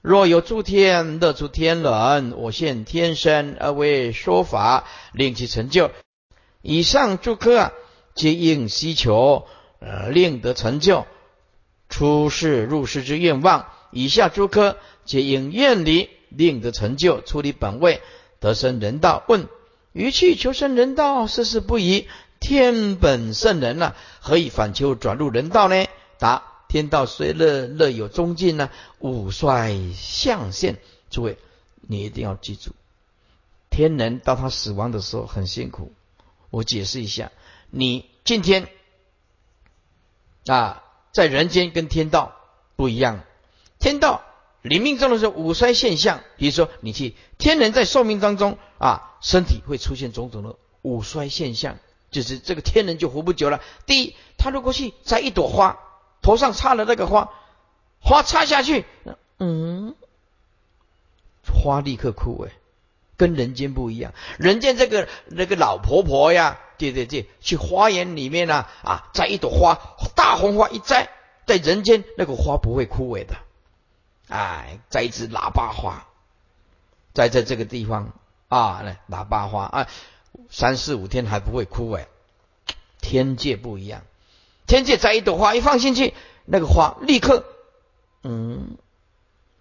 [0.00, 5.90] 若有诸天乐出天人，我现天身而为说法，令其成就。
[6.60, 7.72] 以上诸科啊，
[8.14, 9.46] 皆应希求，
[9.78, 11.06] 呃，令得成就。
[11.88, 13.66] 出世入世之愿望。
[13.92, 18.00] 以下诸科皆应愿离，令得成就，出离本位，
[18.40, 19.22] 得生人道。
[19.28, 19.46] 问：
[19.92, 22.08] 余去求生人道，事事不疑。
[22.40, 25.86] 天本圣人呐，何以反求转入人道呢？
[26.18, 28.70] 答：天道虽乐，乐有终尽呢。
[28.98, 30.78] 五衰象现，
[31.08, 31.38] 诸位，
[31.82, 32.72] 你一定要记住，
[33.70, 35.92] 天人到他死亡的时候很辛苦。
[36.50, 37.30] 我解释一下，
[37.70, 38.66] 你今天
[40.46, 42.34] 啊，在人间跟天道
[42.74, 43.22] 不一样。
[43.82, 44.22] 天道
[44.62, 51.78] 临命中的时候，五衰现象，比如说你去天人在寿命当中啊，身体会出现种种的五衰现象，
[52.12, 53.60] 就是这个天人就活不久了。
[53.84, 55.80] 第一，他如果去摘一朵花，
[56.22, 57.30] 头上插了那个花，
[58.00, 58.84] 花插下去，
[59.40, 59.96] 嗯，
[61.52, 62.50] 花立刻枯萎，
[63.16, 64.14] 跟人间不一样。
[64.38, 69.76] 人间这个那个老婆婆呀，对对对，去花园里面呢啊，摘一朵花，
[70.14, 71.08] 大红花一摘，
[71.46, 73.34] 在人间那个花不会枯萎的。
[74.32, 76.06] 哎，摘一支喇叭花，
[77.12, 78.14] 栽在这个地方
[78.48, 79.88] 啊，喇叭花啊，
[80.50, 82.06] 三四五天还不会枯萎。
[83.00, 84.02] 天界不一样，
[84.66, 86.14] 天界摘一朵花一放进去，
[86.46, 87.44] 那个花立刻
[88.22, 88.78] 嗯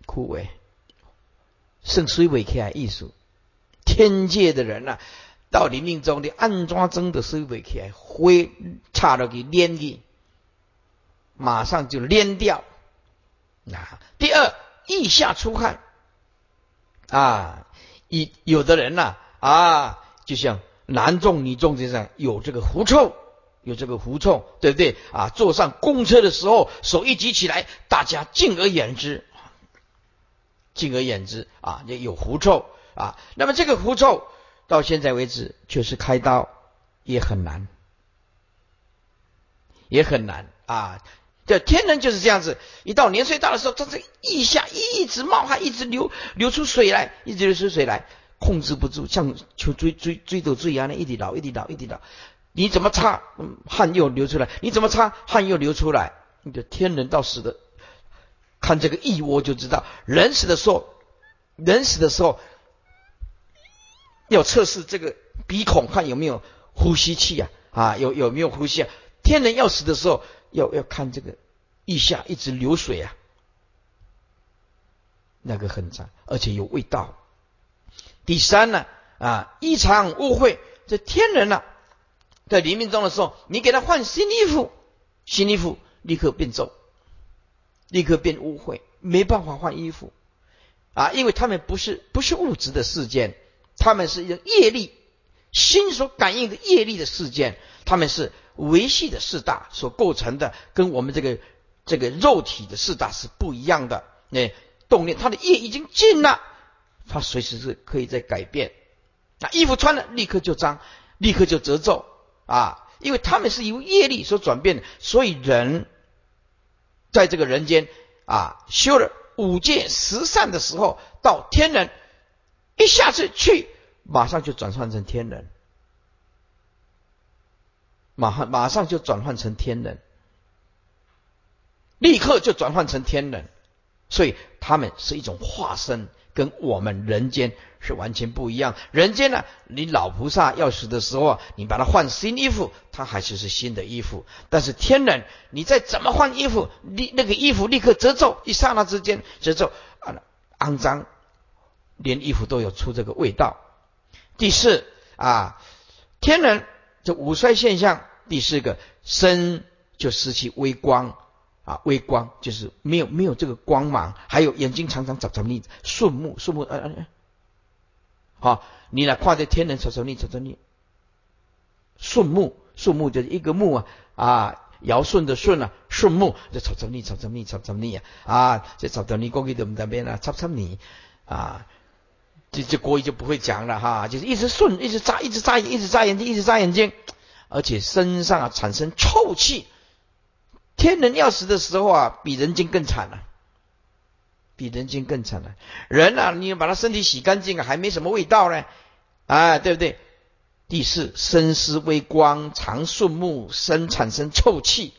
[0.06, 0.48] 枯萎，
[1.84, 3.12] 剩水尾起来艺术。
[3.84, 5.00] 天界的人呐，
[5.50, 8.52] 到你命中的安装真的水尾起来，灰
[8.94, 10.00] 差了给粘去，
[11.36, 12.64] 马上就粘掉。
[13.74, 14.54] 啊，第二，
[14.88, 15.80] 腋下出汗
[17.10, 17.68] 啊，
[18.08, 23.16] 一有的人呐啊，就像男重女重这样，有这个狐臭。
[23.64, 25.30] 有这个狐臭，对不对啊？
[25.30, 29.24] 坐上公车的时候，手一举起来，大家敬而远之，
[30.74, 31.84] 敬而远之啊！
[31.86, 33.20] 也有狐臭啊。
[33.36, 34.26] 那么这个狐臭
[34.66, 36.50] 到现在为止，就是开刀
[37.04, 37.68] 也很难，
[39.90, 41.04] 也很难啊。
[41.46, 48.06] 这天人就是这样子，一到年岁大的时候，他这腋下一直冒汗，一直流流出水来，一直流出水来，
[48.40, 52.00] 控制不住，像就追追追斗追一样的，一滴倒，一滴倒，一滴倒。
[52.54, 53.22] 你怎么擦，
[53.66, 56.14] 汗又流出来；你怎么擦，汗又流出来。
[56.44, 57.56] 你的天人到死的，
[58.60, 60.88] 看这个腋窝就知道，人死的时候，
[61.56, 62.40] 人死的时候
[64.30, 65.16] 要测试这个
[65.48, 66.42] 鼻孔，看有没有
[66.74, 68.90] 呼吸器啊，啊，有有没有呼吸啊？
[69.24, 71.36] 天人要死的时候，要要看这个
[71.86, 73.16] 腋下一直流水啊，
[75.42, 77.18] 那个很脏，而且有味道。
[78.26, 78.86] 第三呢，
[79.18, 81.64] 啊，异常误会，这天人呢。
[82.48, 84.72] 在黎明中的时候，你给他换新衣服，
[85.26, 86.74] 新衣服立刻变皱，
[87.88, 90.12] 立刻变污秽，没办法换衣服
[90.94, 91.12] 啊！
[91.14, 93.36] 因为他们不是不是物质的事件，
[93.78, 94.94] 他们是一种业力，
[95.54, 101.38] 心所感应的业力的事件，他们是维系的四大所构成的，跟我们这个
[101.86, 104.04] 这个肉体的四大是不一样的。
[104.30, 104.54] 那
[104.90, 106.42] 动念，他的业已经尽了，
[107.08, 108.72] 他随时是可以再改变。
[109.40, 110.80] 那衣服穿了，立刻就脏，
[111.18, 112.06] 立刻就褶皱。
[112.48, 115.86] 啊，因为他们是由业力所转变的，所以人
[117.14, 117.88] 在这个人间
[118.26, 121.90] 啊，修了五戒十善的时候，到天人
[122.76, 123.70] 一下子去，
[124.04, 125.50] 马上就转换成天人，
[128.22, 130.00] 马上马上就转换成天人，
[131.98, 133.50] 立刻就转换成天人，
[134.10, 136.08] 所以他们是一种化身。
[136.34, 138.76] 跟我们人间是完全不一样。
[138.92, 144.26] 人间呢，你老菩萨要死的时候，你把它换新衣服，它还是是新的衣服。
[144.50, 150.24] 但是天人，你再怎么换衣服，你那个衣服立刻褶皱，一刹那之间褶皱啊，
[150.58, 151.06] 肮脏，
[151.98, 153.58] 连衣服都有出这个味道。
[154.38, 154.86] 第四
[155.18, 155.62] 啊，
[156.22, 156.66] 天人
[157.04, 159.64] 这五衰现象，第四个身
[159.98, 161.16] 就失去微光。
[161.64, 167.06] 啊，微光就是没有没有这个光芒，还有眼睛常常眨眨你顺目顺目，呃呃，
[168.40, 170.58] 好，你来跨在天人瞅瞅你瞅瞅你，
[171.98, 178.04] 顺目顺目就是一个目啊啊，尧舜的舜啊，顺目就瞅瞅你瞅瞅你瞅瞅你啊。
[178.26, 180.80] 啊，这瞅瞅你过去怎么那边啊，插插你
[181.26, 181.68] 啊，
[182.52, 186.92] 这这国语就不会讲了哈，就是一直顺，一直眨，一直眨，一直眨眼睛，一直眨眼睛，
[187.52, 189.68] 而且身上啊产生臭气。
[190.78, 193.24] 天人要死的时候啊，比人间更惨了，
[194.56, 195.54] 比人间更惨了。
[195.90, 198.66] 人啊，你把他身体洗干净啊，还没什么味道呢，
[199.28, 200.00] 啊，对不对？
[200.70, 204.94] 第四，身思微光，常顺目，身产生臭气，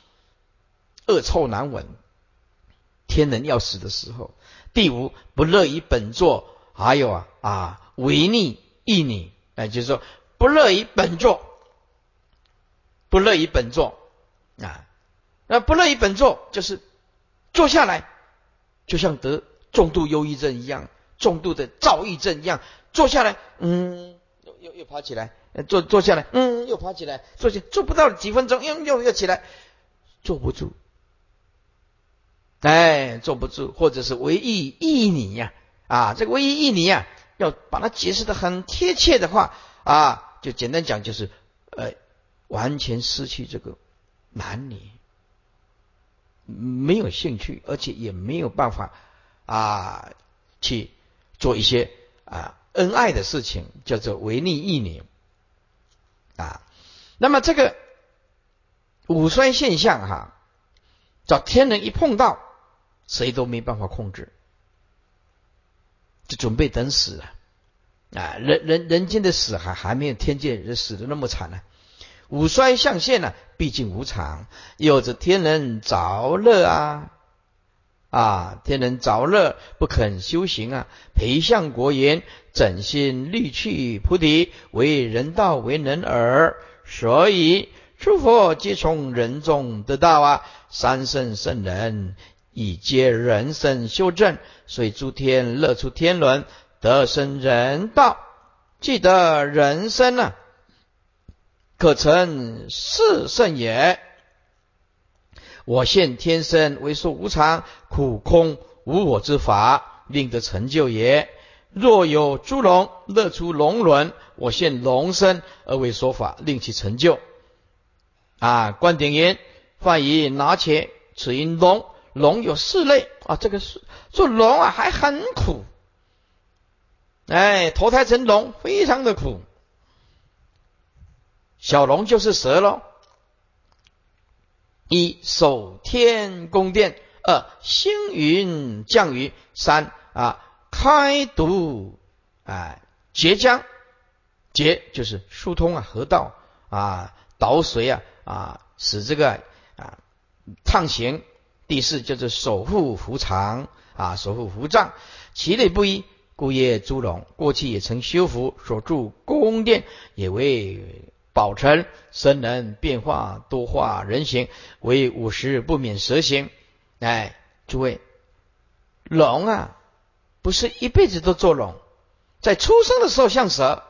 [1.07, 1.87] 恶臭难闻。
[3.09, 4.35] 天人要死的时候，
[4.75, 10.03] 第五，不乐于本座，还有啊啊，违逆逆逆，哎，就是说
[10.37, 11.52] 不乐于本座，
[13.13, 13.99] 不乐于本座
[14.59, 14.87] 啊。
[15.47, 16.81] 那不乐于本座，就是
[17.53, 18.09] 坐下来，
[18.87, 22.63] 就像得重度忧郁症一样，重度的躁郁症一样，
[22.95, 25.35] 坐下来，嗯，又又又爬起来，
[25.69, 29.43] 坐坐下来，嗯，又爬起来，坐下坐不到几分钟，又又又起来，
[30.23, 30.73] 坐不住，
[32.61, 35.53] 哎，坐不住，或者是唯一意你呀，
[35.87, 39.53] 啊，这个唯一意你呀，要把它解释的很贴切的话，
[39.85, 41.29] 啊，就简单讲就是，
[41.77, 41.93] 呃，
[42.53, 43.79] 完全失去这个
[44.31, 44.79] 男女。
[46.45, 48.93] 没有兴趣，而且也没有办法
[49.47, 50.13] 啊
[50.61, 50.91] 去
[51.39, 51.91] 做一些
[52.27, 55.05] 啊恩爱的事情，叫做违逆意念
[56.37, 56.61] 啊。
[57.17, 57.75] 那么这个
[59.07, 60.35] 五衰现象哈，
[61.27, 62.39] 找天人一碰到，
[63.07, 64.31] 谁都没办法控制，
[66.29, 67.33] 就准备等死了
[68.15, 68.35] 啊。
[68.35, 71.63] 人人人间的死还还没有天界人死的那么惨呢。
[72.33, 74.47] 五衰象现呢，毕竟无常，
[74.79, 77.11] 有着天人着乐啊
[78.09, 78.59] 啊！
[78.65, 82.23] 天人着乐不肯修行啊，陪相国言，
[82.55, 86.57] 整心虑去菩提，为人道为人耳。
[86.87, 87.69] 所以
[87.99, 90.47] 诸佛皆从人中得道啊！
[90.71, 92.17] 三圣圣人
[92.55, 96.47] 以皆人生修正，所以诸天乐出天伦，
[96.81, 98.17] 得生人道。
[98.81, 100.33] 既得人生呢，
[101.83, 103.99] 可成四圣也。
[105.65, 111.29] 我现天生为说无常、苦空、无我之法，令得成就也。
[111.73, 117.19] 若有诸龙乐出龙轮，我现龙身而为说法，令其成就。
[118.39, 119.41] 啊，观点言：
[119.81, 123.35] 范仪拿钱此因龙，龙有四类啊。
[123.35, 125.65] 这个是做龙啊，还很苦。
[127.27, 129.41] 哎，投胎成龙，非常的苦。
[131.63, 132.83] 小龙就是蛇喽。
[134.89, 142.01] 一守天宫殿，二星云降雨，三啊开堵
[142.43, 142.81] 啊
[143.13, 143.63] 截江，
[144.53, 146.35] 截就是疏通啊河道
[146.69, 149.41] 啊导水啊啊使这个
[149.77, 149.99] 啊
[150.65, 151.23] 畅行。
[151.69, 154.93] 第四就是守护湖长啊守护湖障，
[155.33, 156.05] 其类不一。
[156.35, 159.85] 故曰诸龙过去也曾修福所住宫殿，
[160.17, 164.49] 也为宝成生人变化多化人形，
[164.81, 166.51] 为五十不免蛇形。
[167.01, 168.01] 哎，诸位，
[169.05, 169.77] 龙啊，
[170.43, 171.75] 不是一辈子都做龙，
[172.41, 173.83] 在出生的时候像蛇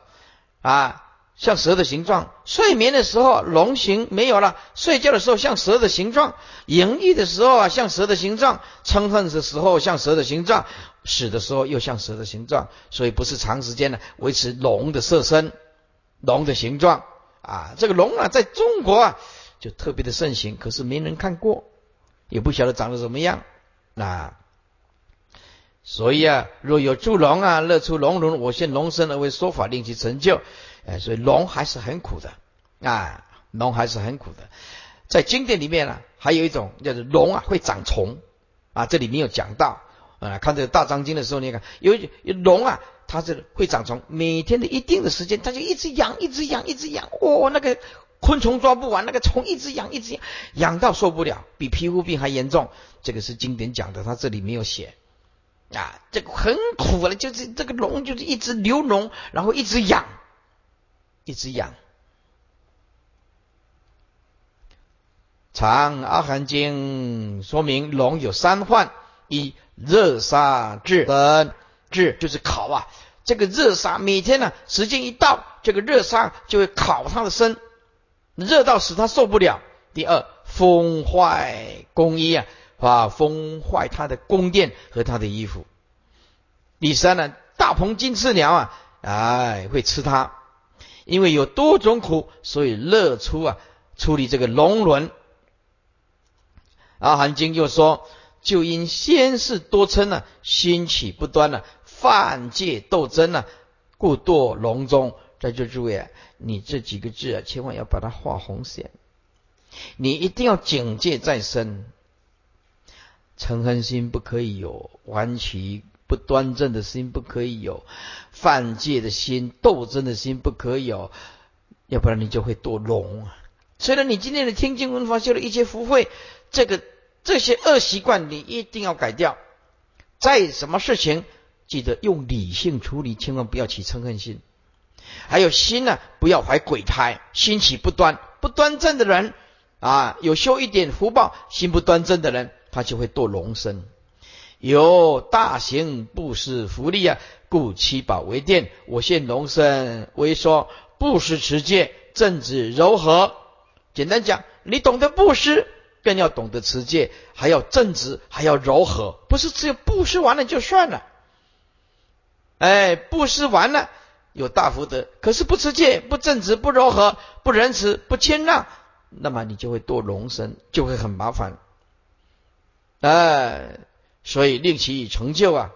[0.62, 1.04] 啊，
[1.36, 6.34] 像蛇的形状；睡眠的时候龙形没有了，睡觉的时候像蛇的形状；
[6.66, 10.64] 盈利的时候啊像蛇的形状；嗔恨的时候像蛇的形状。
[11.04, 15.50] 死的时候又像蛇的形状，所以不是长时间的维持龙的色身、
[16.20, 17.02] 龙的形状。
[17.42, 17.74] 啊。
[17.76, 19.18] 这个龙啊，在中国啊
[19.60, 21.64] 就特别的盛行，可是没人看过，
[22.30, 23.42] 也不晓得长得怎么样
[23.94, 24.38] 啊。
[25.84, 30.40] 所以啊，若有助龙啊，乐出龙轮，我现龙身而为说法，令其成就。
[30.86, 32.32] 哎，所以龙还是很苦的
[32.88, 34.48] 啊，龙还是很苦的。
[35.08, 38.16] 在经典里面呢，还有一种叫做龙啊会长虫
[38.72, 39.80] 啊，这里没有讲到。
[40.20, 41.94] 啊，看这个大章经的时候，你看有
[42.44, 42.78] 龙啊，
[43.12, 47.10] 它是会长虫，每天的一定的时间，它就一直养，一直养，一直养。
[47.20, 47.76] 哦，那个
[48.20, 50.22] 昆虫抓不完，那个虫一直养，一直养，
[50.54, 52.70] 养到受不了，比皮肤病还严重。
[53.02, 54.94] 这个是经典讲的，它这里没有写
[55.74, 60.06] 啊，这个很苦了，就是这个龙就是一直流脓，然后一直养，
[61.26, 61.74] 一直养。
[65.52, 68.90] 长阿含经说明龙有三患。
[69.28, 71.54] 一热杀炙等
[71.92, 72.88] 炙就是烤啊，
[73.24, 77.56] 这个热杀每天呢时间一到，这个热杀就会烤他的身，
[78.34, 79.60] 热到使他受不了。
[79.94, 82.46] 第二风坏宫衣啊，
[82.80, 85.64] 啊风坏他的宫殿和他的衣服。
[86.80, 90.32] 第三呢大鹏金翅鸟啊，哎会吃它，
[91.04, 93.58] 因为有多种苦，所以热出啊
[93.96, 95.10] 处理这个龙轮。
[96.98, 98.08] 阿含经又说。
[98.44, 101.62] 就因先世多嗔呢，心起不端呢，
[102.02, 103.44] 犯戒斗争呢，
[103.96, 105.14] 故堕龙中。
[105.38, 108.90] 在这诸位啊，你这几个字啊，千万要把它画红线。
[109.96, 111.86] 你一定要警戒在身，
[113.38, 117.84] 嗔恨心不可以有，顽其不端正的心不可以有，
[118.32, 121.12] 犯戒的心、斗争的心不可以有，
[121.86, 123.36] 要不然你就会堕龙啊。
[123.78, 126.08] 虽然你今天的听经闻法修了一些福慧，
[126.50, 126.82] 这个。
[127.24, 129.38] 这些恶习惯你一定要改掉。
[130.18, 131.24] 再什么事情，
[131.72, 134.42] 记得用理性处理，千万不要起嗔恨心。
[135.26, 139.32] 还有心呢，不要怀鬼胎，心起不端、不端正的人
[139.80, 143.84] 啊，有修一点福报，心不端正的人，他就会堕龙身。
[144.58, 147.16] 有大行布施福利啊，
[147.48, 148.70] 故七宝为殿。
[148.86, 150.68] 我现龙身为说
[150.98, 153.32] 布施持戒，正直柔和。
[153.94, 155.66] 简单讲，你懂得布施。
[156.04, 161.06] 更要懂得持戒，还要正直，还要柔和，不是只有布施完了就算了。
[162.62, 163.90] 哎，布施完了
[164.32, 168.66] 有大福德，可是不持戒、不正直、不柔和、不仁慈、不谦让，
[169.10, 171.58] 那么你就会堕龙身，就会很麻烦。
[173.00, 173.80] 哎，
[174.22, 175.70] 所以令其成就啊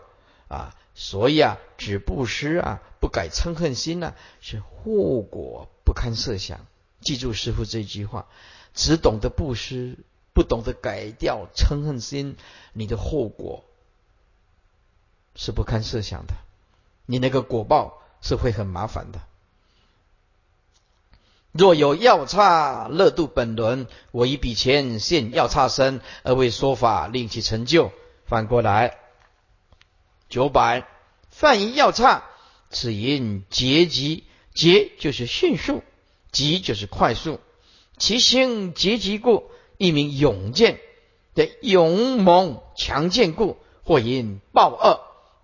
[0.46, 6.60] 啊，所以啊，只布施啊，不改嗔恨心呢，是后果不堪设想。
[7.00, 8.26] 记住师傅这句话，
[8.74, 9.96] 只懂得布施。
[10.32, 12.36] 不懂得改掉嗔恨心，
[12.74, 13.64] 你的后果
[15.34, 16.34] 是不堪设想的。
[17.06, 19.20] 你那个果报是会很麻烦的。
[21.52, 27.92] 若有药叉乐度本轮，我以笔钱现药叉身而为说法，令其成就。
[28.26, 28.98] 反过来，
[30.28, 30.86] 九百
[31.30, 32.24] 犯一药叉，
[32.68, 35.82] 此因结急，结就是迅速，
[36.30, 37.40] 急就是快速，
[37.96, 39.50] 其行结急故。
[39.78, 40.80] 一名勇健，
[41.34, 45.00] 的勇猛强健故，或因暴恶，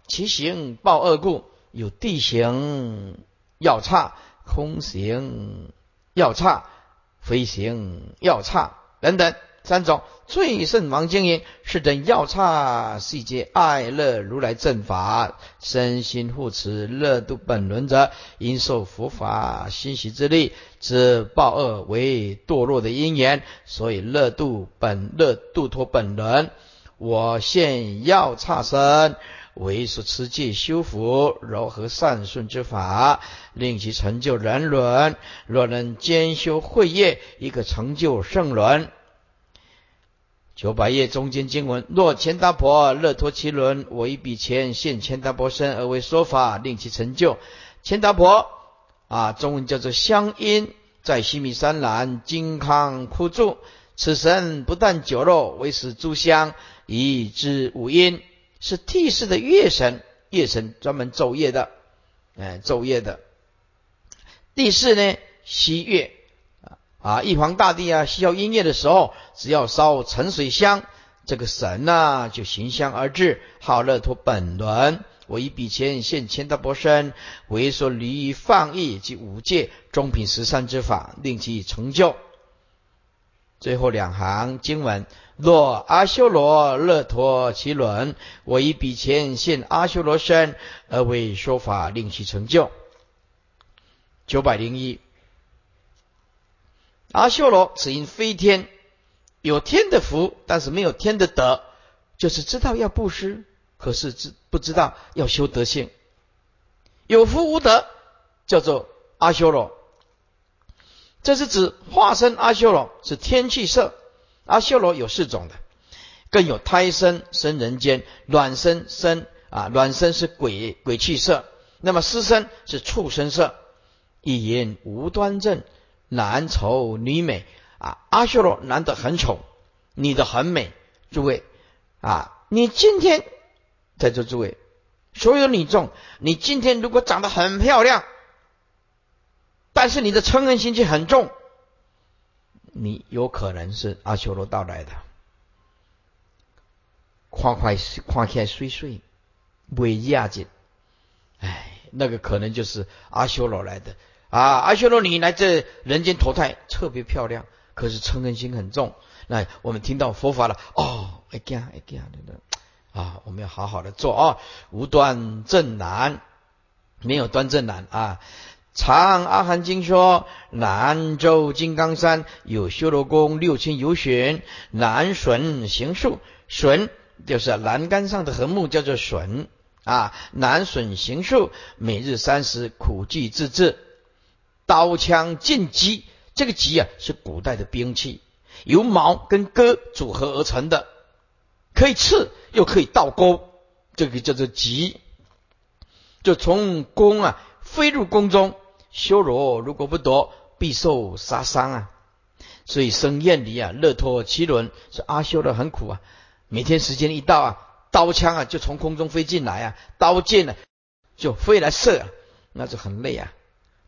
[0.06, 3.18] 其行暴恶故，有地形
[3.58, 4.14] 要差、
[4.46, 5.72] 空行
[6.14, 6.66] 要差、
[7.20, 9.34] 飞行要差等等。
[9.64, 26.50] 三种最胜王经营是等要差世界爱乐如来正法身心护持乐度本轮者，因受佛法欣喜之力，之报恶为堕落的因缘，所以乐度本乐度脱本轮。
[26.98, 29.14] 我现要差身
[29.54, 33.20] 为所持戒修福柔和善顺之法，
[33.52, 35.16] 令其成就人伦。
[35.46, 38.88] 若能兼修慧业，亦可成就圣伦。
[40.54, 47.38] 九百页中间经文：若钱达婆乐托其轮，我一笔钱现钱达婆身而为说法，令其成就。
[47.82, 48.46] 钱达婆
[49.08, 50.72] 啊，中文叫做香音，
[51.02, 53.58] 在西米山南金康枯住。
[53.96, 56.54] 此神不但酒肉，为使诸香，
[56.86, 58.22] 以知五音，
[58.62, 60.02] 是替世的月神。
[60.30, 61.68] 月神专门奏乐的，
[62.38, 63.20] 哎，奏乐的。
[64.54, 66.12] 第四呢，西月。
[66.98, 70.84] 啊，玉皇大帝啊，需要音乐的时候，只要烧沉水香，
[71.26, 75.04] 这个神呐就行香而至，好乐托本轮。
[75.26, 77.12] 我以笔钱现千大波身，
[77.48, 82.16] 为说离放逸及五戒中品十三之法，令其成就。
[83.60, 85.04] 最后两行经文：
[85.36, 88.14] 若阿修罗乐陀其轮，
[88.44, 90.56] 我以笔钱现阿修罗身，
[90.88, 92.70] 而为说法，令其成就。
[94.26, 95.00] 九百零一。
[97.12, 98.68] 阿修罗只因非天，
[99.40, 101.62] 有天的福，但是没有天的德，
[102.18, 103.44] 就是知道要布施，
[103.78, 105.90] 可是知不知道要修德性？
[107.06, 107.86] 有福无德，
[108.46, 109.72] 叫做阿修罗。
[111.22, 113.94] 这是指化身阿修罗是天气色。
[114.44, 115.54] 阿修罗有四种的，
[116.30, 121.44] 更有胎生生人间，卵生生啊，卵生是鬼鬼气色，
[121.80, 123.54] 那么湿生是畜生色，
[124.20, 125.62] 一言无端正。
[126.08, 127.46] 男丑女美
[127.78, 129.38] 啊，阿修罗男的很丑，
[129.94, 130.70] 女的很美。
[131.10, 131.42] 诸位
[132.02, 133.24] 啊，你今天
[133.98, 134.58] 在座诸位，
[135.14, 138.04] 所有女众，你今天如果长得很漂亮，
[139.72, 141.30] 但是你的嗔恨心气很重，
[142.72, 144.92] 你有可能是阿修罗到来的。
[147.30, 147.72] 夸夸
[148.06, 149.00] 夸起来碎碎，
[149.68, 150.46] 为亚紧，
[151.38, 153.96] 哎，那个可能就是阿修罗来的。
[154.28, 158.94] 啊，阿修罗你来这人间投胎特别漂亮，可是嗔恨心很重。
[159.28, 164.38] 那我们听到佛法了，哦，哎呀哎呀的啊，我们要好好的做啊，
[164.70, 166.20] 无端正难，
[167.00, 168.20] 没有端正难啊。
[168.74, 176.88] 长阿含经说，南州金刚山有修罗宫六千游巡，南笋行树，笋
[177.26, 179.48] 就是栏杆上的横木，叫做笋
[179.84, 180.14] 啊。
[180.32, 183.78] 南笋行树，每日三时苦记自治。
[184.64, 186.04] 刀枪剑戟，
[186.34, 188.22] 这个戟啊是古代的兵器，
[188.64, 190.86] 由矛跟戈组合而成的，
[191.74, 193.50] 可以刺又可以倒钩，
[193.96, 194.98] 这个叫做戟。
[196.22, 198.54] 就从宫啊飞入宫中，
[198.92, 201.90] 修罗如果不夺，必受杀伤啊。
[202.64, 206.00] 所以生厌离啊，乐托其轮，是阿修罗很苦啊。
[206.48, 207.58] 每天时间一到啊，
[207.90, 210.54] 刀枪啊就从空中飞进来啊，刀剑呢
[211.16, 212.08] 就飞来射，啊，
[212.52, 213.32] 那就很累啊，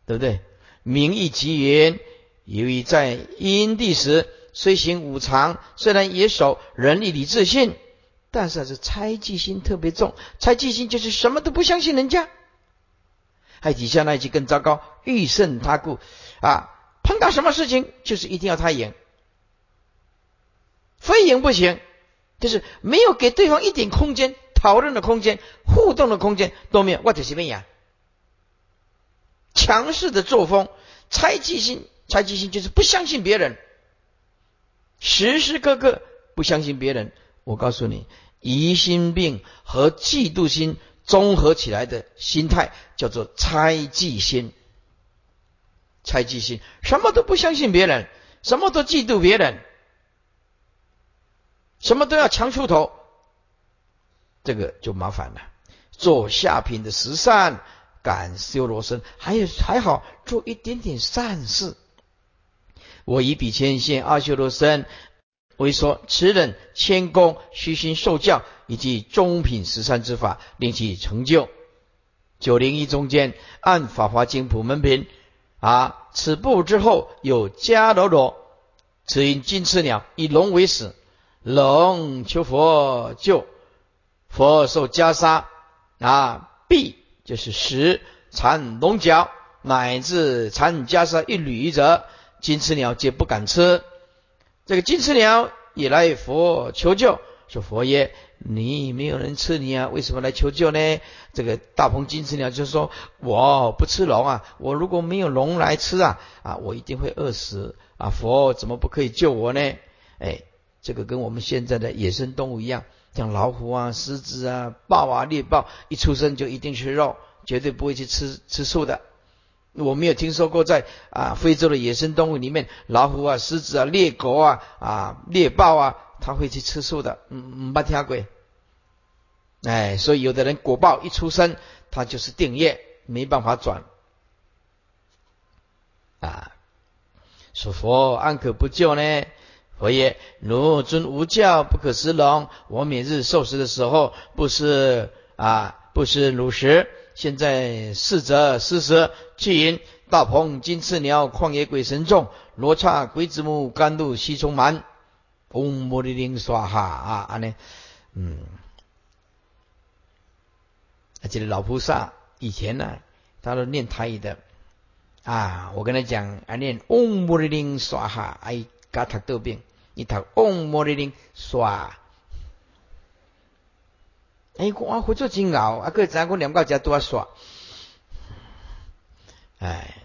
[0.05, 0.41] 对不对？
[0.83, 1.99] 名义极云，
[2.43, 7.75] 由于在因地时虽行五常，虽然也守仁义礼智信，
[8.31, 10.13] 但是是猜忌心特别重。
[10.39, 12.27] 猜忌心就是什么都不相信人家。
[13.61, 15.99] 还底下那一句更糟糕，欲胜他故
[16.41, 16.69] 啊，
[17.03, 18.93] 碰到什么事情就是一定要他赢，
[20.97, 21.79] 非赢不行，
[22.39, 26.99] 就是没有给对方一点空间讨论的空间、互动的空间都没有。
[27.03, 27.65] 我就是咩呀？
[29.53, 30.67] 强势的作风，
[31.09, 33.57] 猜忌心，猜忌心就是不相信别人，
[34.99, 36.01] 时时刻刻
[36.35, 37.13] 不相信别人。
[37.43, 38.07] 我告诉你，
[38.41, 44.51] 疑心病和嫉妒心综合起来的心态叫做猜忌心。
[46.05, 48.07] 猜忌心，什么都不相信别人，
[48.41, 49.59] 什么都嫉妒别人，
[51.79, 52.93] 什么都要强出头，
[54.45, 55.41] 这个就麻烦了。
[55.91, 57.61] 做下品的十善。
[58.05, 61.75] 感修罗身，还有还好做一点点善事。
[63.03, 64.85] 我以比千现阿修罗身
[65.57, 71.49] 为说，此人谦恭，虚心受教，以及中品十善之法，令其成就。
[72.39, 75.07] 九零一中间按法华经普门品
[75.65, 78.35] 啊，此部之后有迦罗罗，
[79.07, 80.93] 此因金翅鸟以龙为食，
[81.41, 83.47] 龙求佛救，
[84.29, 85.45] 佛受袈裟
[85.97, 87.99] 啊，臂就是食
[88.29, 89.31] 缠龙角，
[89.63, 92.05] 乃至缠袈裟一缕者，
[92.41, 93.81] 金翅鸟皆不敢吃。
[94.67, 98.13] 这个金翅鸟也来佛求救，说佛爷。
[98.37, 99.87] 你没有人吃你啊？
[99.87, 100.99] 为什么来求救呢？
[101.33, 104.43] 这个大鹏金翅鸟就说：“我不吃龙啊！
[104.59, 108.09] 我如果没有龙来吃啊，啊，我一定会饿死啊！
[108.09, 109.61] 佛怎么不可以救我呢？”
[110.19, 110.41] 哎，
[110.81, 112.83] 这个跟我们现在的野生动物一样，
[113.15, 117.15] 像老虎啊、狮子啊、豹啊、猎豹，一出生就一定吃肉，
[117.45, 118.99] 绝对不会去吃吃素的。
[119.73, 125.95] 我没有听说过在啊非洲的野生动物里面，老虎啊、狮子啊、猎狗啊、啊猎豹啊。
[126.21, 128.25] 他会去吃素的，嗯，不听鬼。
[129.63, 131.55] 哎，所以有的人果报一出生，
[131.91, 133.83] 他就是定业，没办法转。
[136.19, 136.51] 啊，
[137.53, 139.25] 说佛安可不救呢？
[139.77, 142.47] 佛曰，汝尊无教，不可食龙。
[142.69, 146.87] 我每日受食的时候，不是啊，不是汝食。
[147.13, 154.83] 现在四则四食，去因大鹏金翅鸟，旷野鬼神众，罗刹鬼子母，甘露西充满。
[155.49, 157.55] 嗡摩利铃刷哈啊，安尼，
[158.13, 158.39] 嗯，
[161.21, 162.99] 而且老菩萨以前呢，
[163.41, 164.37] 他都念台语的
[165.23, 165.71] 啊。
[165.75, 169.61] 我跟他讲，啊念嗡摩利铃刷哈，哎，嘎他得病，
[169.93, 171.97] 你读嗡摩利铃刷，
[174.57, 177.27] 哎，我回做真熬，啊，个咱我两个家都要刷，
[179.59, 180.04] 哎。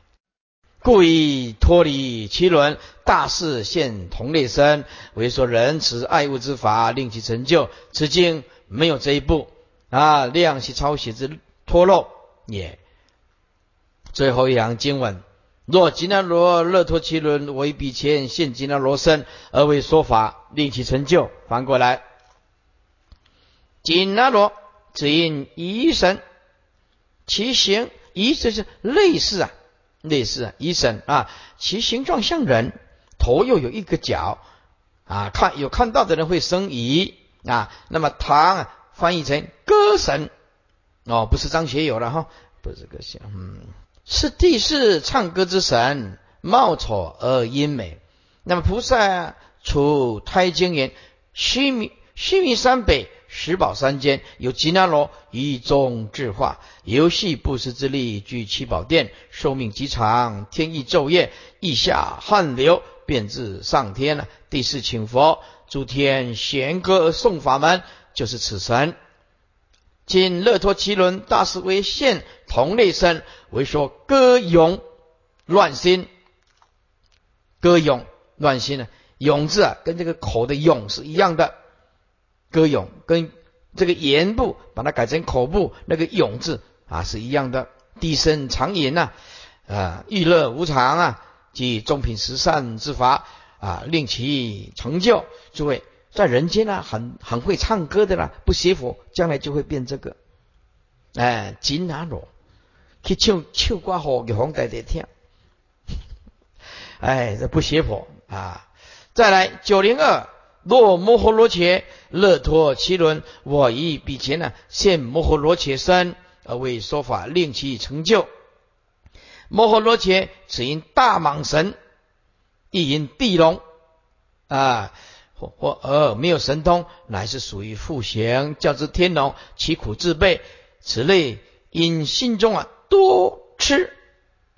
[0.82, 7.68] 故意脱离七轮，大事现同类身，为说仁慈爱物之法，令其成就。
[7.92, 9.48] 此经没有这一步
[9.90, 12.08] 啊，量其抄写之脱漏
[12.46, 12.78] 也。
[14.12, 15.22] 最后一行经文：
[15.66, 21.30] 若吉那罗乐脱七轮为比前现吉那罗身，而为说法，令其成就。
[21.46, 22.02] 翻过来，
[23.82, 24.54] 吉那罗
[24.94, 26.22] 只因一神，
[27.26, 29.50] 其形一就是类似啊。
[30.02, 32.72] 类似医生啊，其形状像人，
[33.18, 34.38] 头又有一个角
[35.04, 37.70] 啊，看有看到的人会生疑啊。
[37.88, 40.30] 那么唐翻译成歌神
[41.04, 42.28] 哦，不是张学友了哈，
[42.62, 43.60] 不是歌神，嗯，
[44.04, 47.98] 是地是唱歌之神，貌丑而音美。
[48.42, 50.92] 那么菩萨处胎经言，
[51.34, 53.08] 须弥须弥山北。
[53.32, 64.26] 十宝山间有吉那罗以中智化，游戏布施之力，居七宝殿，寿命极长，天意昼夜，意下汗流，便至上天了。
[64.50, 68.96] 第四请佛，诸天弦歌颂法门，就是此神。
[70.06, 74.82] 今乐托奇轮大师为现同类身，为说歌咏
[75.46, 76.08] 乱心，
[77.60, 78.04] 歌咏
[78.36, 78.88] 乱心呢？
[79.18, 81.54] 咏字啊，跟这个口的咏是一样的。
[82.50, 83.30] 歌咏跟
[83.76, 87.68] 这个言部把它改成口部，那个咏字啊是一样的。
[88.00, 89.12] 低声长吟呐，
[89.68, 91.22] 啊，欲乐无常啊，
[91.52, 93.26] 即中品十善之法
[93.58, 95.26] 啊，令其成就。
[95.52, 100.16] 诸位在人间呢，很很会唱歌的啦，不学佛，将来就会变这个。
[101.14, 102.26] 哎，金拿罗
[103.04, 105.04] 去唱唱歌好给皇帝在听。
[107.00, 108.66] 哎，这不学佛啊。
[109.12, 110.26] 再来九零二。
[110.62, 118.28] 若摩诃罗伽乐脱其轮，我以比前呢现摩诃罗伽身而为说法，令其成就。
[119.48, 121.74] 摩诃罗伽此因大蟒神，
[122.70, 123.60] 亦因地龙
[124.48, 124.92] 啊，
[125.34, 130.40] 或或而没有神通，乃是属于复行，叫之天龙，其苦自备。
[130.80, 131.38] 此类
[131.70, 133.92] 因心中啊多吃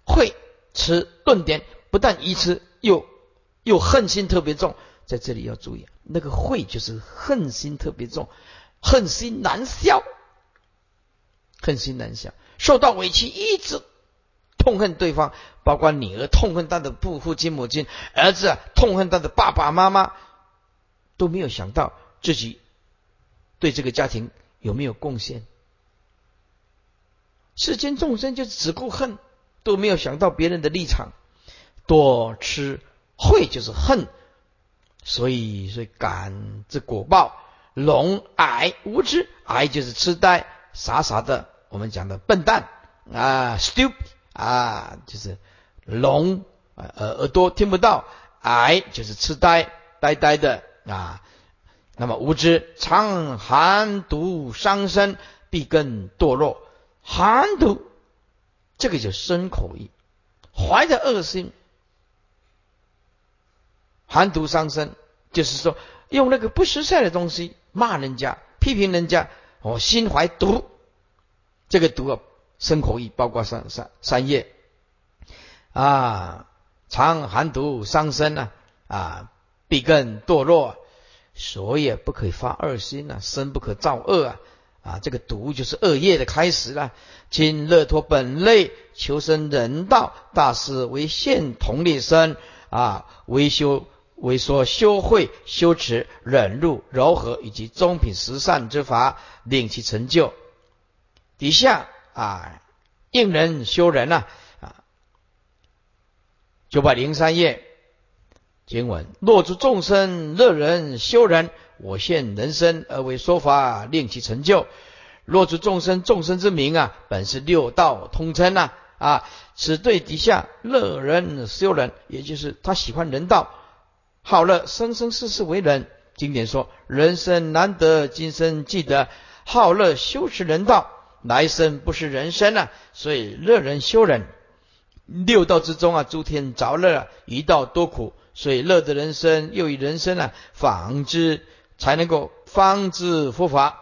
[0.05, 0.34] 会
[0.74, 3.07] 吃顿点，不但愚痴，又
[3.62, 4.74] 又恨心特别重。
[5.07, 8.28] 在这里要注意，那个慧就是恨心特别重，
[8.80, 10.03] 恨心难消，
[11.61, 13.82] 恨心难消，受到委屈一直
[14.57, 15.32] 痛恨对方，
[15.64, 20.12] 包括女儿痛恨他的父父亲母亲，儿子痛恨他的爸爸妈妈，
[21.16, 21.92] 都没有想到
[22.22, 22.61] 自己
[23.59, 24.30] 对这个家庭
[24.61, 25.44] 有没有贡献。
[27.55, 29.18] 世间众生就只顾恨，
[29.62, 31.12] 都没有想到别人的立场，
[31.86, 32.80] 多吃
[33.18, 34.09] 慧就是恨。
[35.03, 37.36] 所以，所以感之果报，
[37.74, 41.48] 聋矮无知，矮就是痴呆、傻傻的。
[41.68, 42.68] 我们讲的笨蛋
[43.12, 43.94] 啊，stupid
[44.32, 45.38] 啊，就是
[45.84, 46.44] 聋
[46.76, 48.05] 耳耳朵听不到，
[48.42, 51.22] 矮就是痴呆、呆呆的啊。
[51.96, 55.18] 那么无知，常寒毒伤身，
[55.50, 56.62] 必更堕落。
[57.03, 57.82] 寒毒，
[58.78, 59.90] 这个就生口意，
[60.55, 61.53] 怀着恶心。
[64.12, 64.90] 寒毒伤身，
[65.32, 65.74] 就是说
[66.10, 69.30] 用那个不实在的东西骂人家、批评人家，
[69.62, 70.66] 哦，心怀毒，
[71.70, 72.18] 这个毒啊，
[72.58, 74.52] 生口意，包括三三三业
[75.72, 76.46] 啊，
[76.90, 78.50] 常寒毒伤身啊，
[78.86, 79.30] 啊，
[79.66, 80.76] 必更堕落，
[81.34, 84.36] 所以不可以发恶心啊，身不可造恶啊。
[84.82, 86.90] 啊，这个毒就是恶业的开始了。
[87.30, 92.36] 今乐托本类求生人道，大师为现同列身
[92.68, 93.86] 啊，为修
[94.23, 100.33] 为说修慧、修持、忍辱、柔和以及中品十善之法，令其成就。
[101.39, 102.62] 底下啊，
[103.11, 104.25] 应人修人呐
[104.61, 104.85] 啊，
[106.70, 107.64] 九百零三页
[108.64, 111.51] 经文：若诸众生乐人修人。
[111.79, 114.68] 我现人身而为说法，令其成就。
[115.25, 119.29] 若诸众生，众生之名啊，本是六道通称呐啊。
[119.57, 123.53] 此对底下乐人修人，也就是他喜欢人道，
[124.23, 125.87] 好乐，生生世世为人。
[126.16, 129.09] 经典说，人生难得，今生记得
[129.45, 130.91] 好乐修持人道，
[131.23, 132.70] 来生不是人生啊。
[132.93, 134.27] 所以乐人修人，
[135.07, 141.43] 六道之中啊，诸天着乐，一道多苦，所以乐的人生又以人生啊，仿之。
[141.79, 143.81] 才能够方知佛法，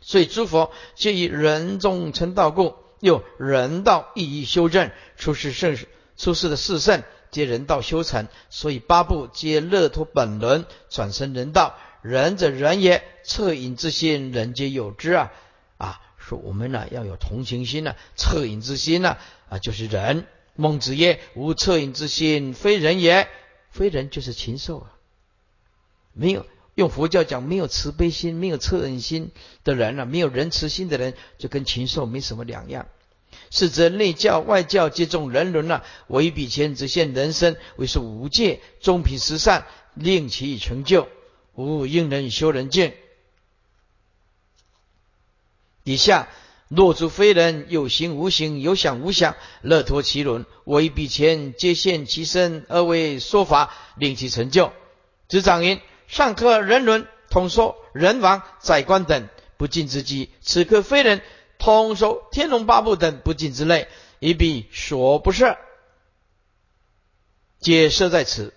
[0.00, 4.92] 所以诸佛皆以人中成道故，又人道亦以修正。
[5.16, 5.76] 出世圣
[6.16, 7.02] 出世的四圣
[7.38, 11.76] 皆人道修成，所以八部皆乐脱本轮，转生人道。
[12.02, 15.32] 仁者人也，恻隐之心，人皆有之啊！
[15.76, 19.18] 啊，说我们呢要有同情心呢，恻隐之心呢
[19.48, 20.26] 啊，就是人。
[20.56, 23.28] 孟子曰：“无恻隐之心，非人也。
[23.70, 24.90] 非人就是禽兽啊，
[26.12, 29.30] 没有。”用佛教讲，没有慈悲心、没有恻隐心
[29.62, 32.88] 的人呢，没有仁慈心的人，就跟禽兽没什么两样。
[33.50, 41.08] 是则内教外教皆重人伦啊，唯彼前只现人身，为是五界中品十善，令其成就。
[41.54, 42.94] 吾应人修人见。
[45.84, 46.28] 以下
[46.68, 54.72] 若诸非人有形无形，有想无想，乐脱其伦，唯彼前皆现其身而为说法，令其成就。
[55.28, 55.80] 执掌云。
[56.06, 59.28] 上课人伦统说人王宰官等
[59.58, 61.20] 不敬之机，此刻非人
[61.76, 63.88] 统说天龙八部等不敬之类，
[64.18, 65.56] 一笔所不设，
[67.60, 68.54] 皆设在此。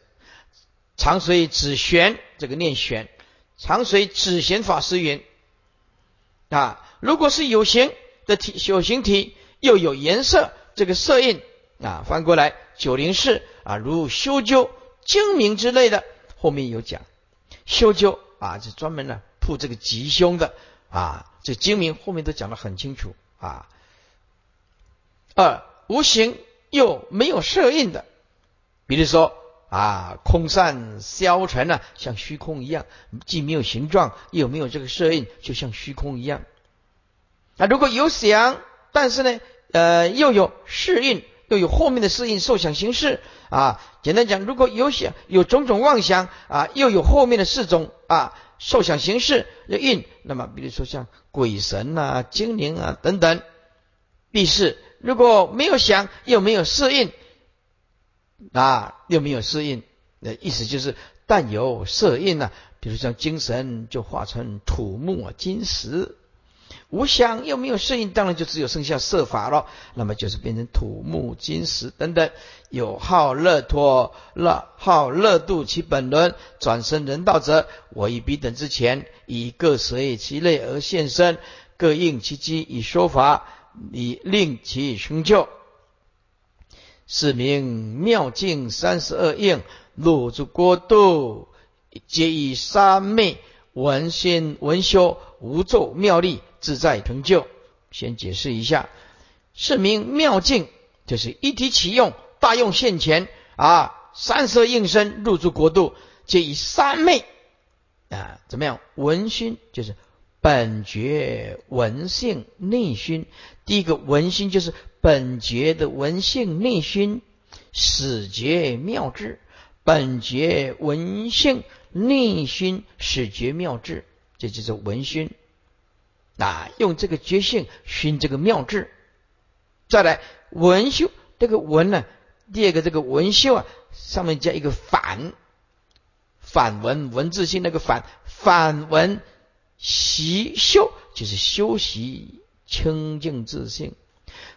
[0.98, 3.10] 常随指玄这个念玄，
[3.58, 5.24] 常随指玄法师云
[6.50, 7.92] 啊，如果是有形
[8.28, 11.42] 的体，有形体又有颜色，这个色印
[11.82, 14.70] 啊，翻过来九零四啊，如修究
[15.04, 16.04] 精明之类的，
[16.38, 17.02] 后面有讲。
[17.66, 20.54] 修究啊，就专门呢铺这个吉凶的
[20.92, 23.68] 啊，这精明后面都讲得很清楚啊。
[25.34, 26.38] 二无形
[26.70, 28.06] 又没有色印的，
[28.86, 29.34] 比如说
[29.70, 32.86] 啊，空散消沉呢，像虚空一样，
[33.26, 36.42] 既没有形状，又没有这个色印，就像虚空一样。
[37.56, 38.60] 那如果有想，
[38.92, 39.40] 但是呢，
[39.72, 53.42] 呃，又有适应，又有后面的适应受想行识啊，简单讲，如果有想有种种妄想啊，又有后面的四种啊受想行识的印，那么比如说像鬼神啊、精灵啊等等。
[54.30, 57.12] 必是，如果没有想又没有适应
[58.54, 59.82] 啊，又没有适应，
[60.20, 60.96] 那意思就是
[61.26, 66.16] 但有色印呐，比如像精神就化成土木啊、金石。
[66.92, 69.66] 无想又没有适应，当然就只有剩下色法了。
[69.94, 72.30] 那么就是变成土木金石等等，
[72.70, 81.38] 有好乐脱乐好乐度其本轮，转生人道者，我以彼等之前，以各随其类而现身，
[81.78, 83.48] 各应其机以说法，
[83.94, 85.48] 以令其成就。
[87.08, 89.62] 是名妙境三十二应，
[89.96, 91.48] 入诸国度，
[92.06, 93.38] 皆以三昧
[93.72, 96.42] 文心文修无咒妙力。
[96.62, 97.48] 自在成就，
[97.92, 98.88] 先解释一下，
[99.54, 100.68] 是名妙境，
[101.06, 105.94] 就是一体启用，大用现前啊，三色应身入住国度，
[106.26, 107.26] 皆以三昧
[108.10, 108.80] 啊，怎么样？
[108.96, 109.96] 闻熏就是
[110.40, 113.26] 本觉闻性内熏，
[113.66, 117.22] 第一个闻熏就是本觉的闻性内熏，
[117.74, 119.40] 始觉妙智，
[119.84, 124.06] 本觉闻性内熏，始觉妙智，
[124.38, 125.32] 这就是闻熏。
[126.44, 128.92] 啊，用这个觉性熏这个妙智，
[129.88, 130.20] 再来
[130.50, 132.06] 文修这个文呢，
[132.52, 135.34] 第二个这个文修啊，上面加一个反，
[136.40, 139.22] 反文文字性那个反反文
[139.78, 143.94] 习修就是修习清净自性，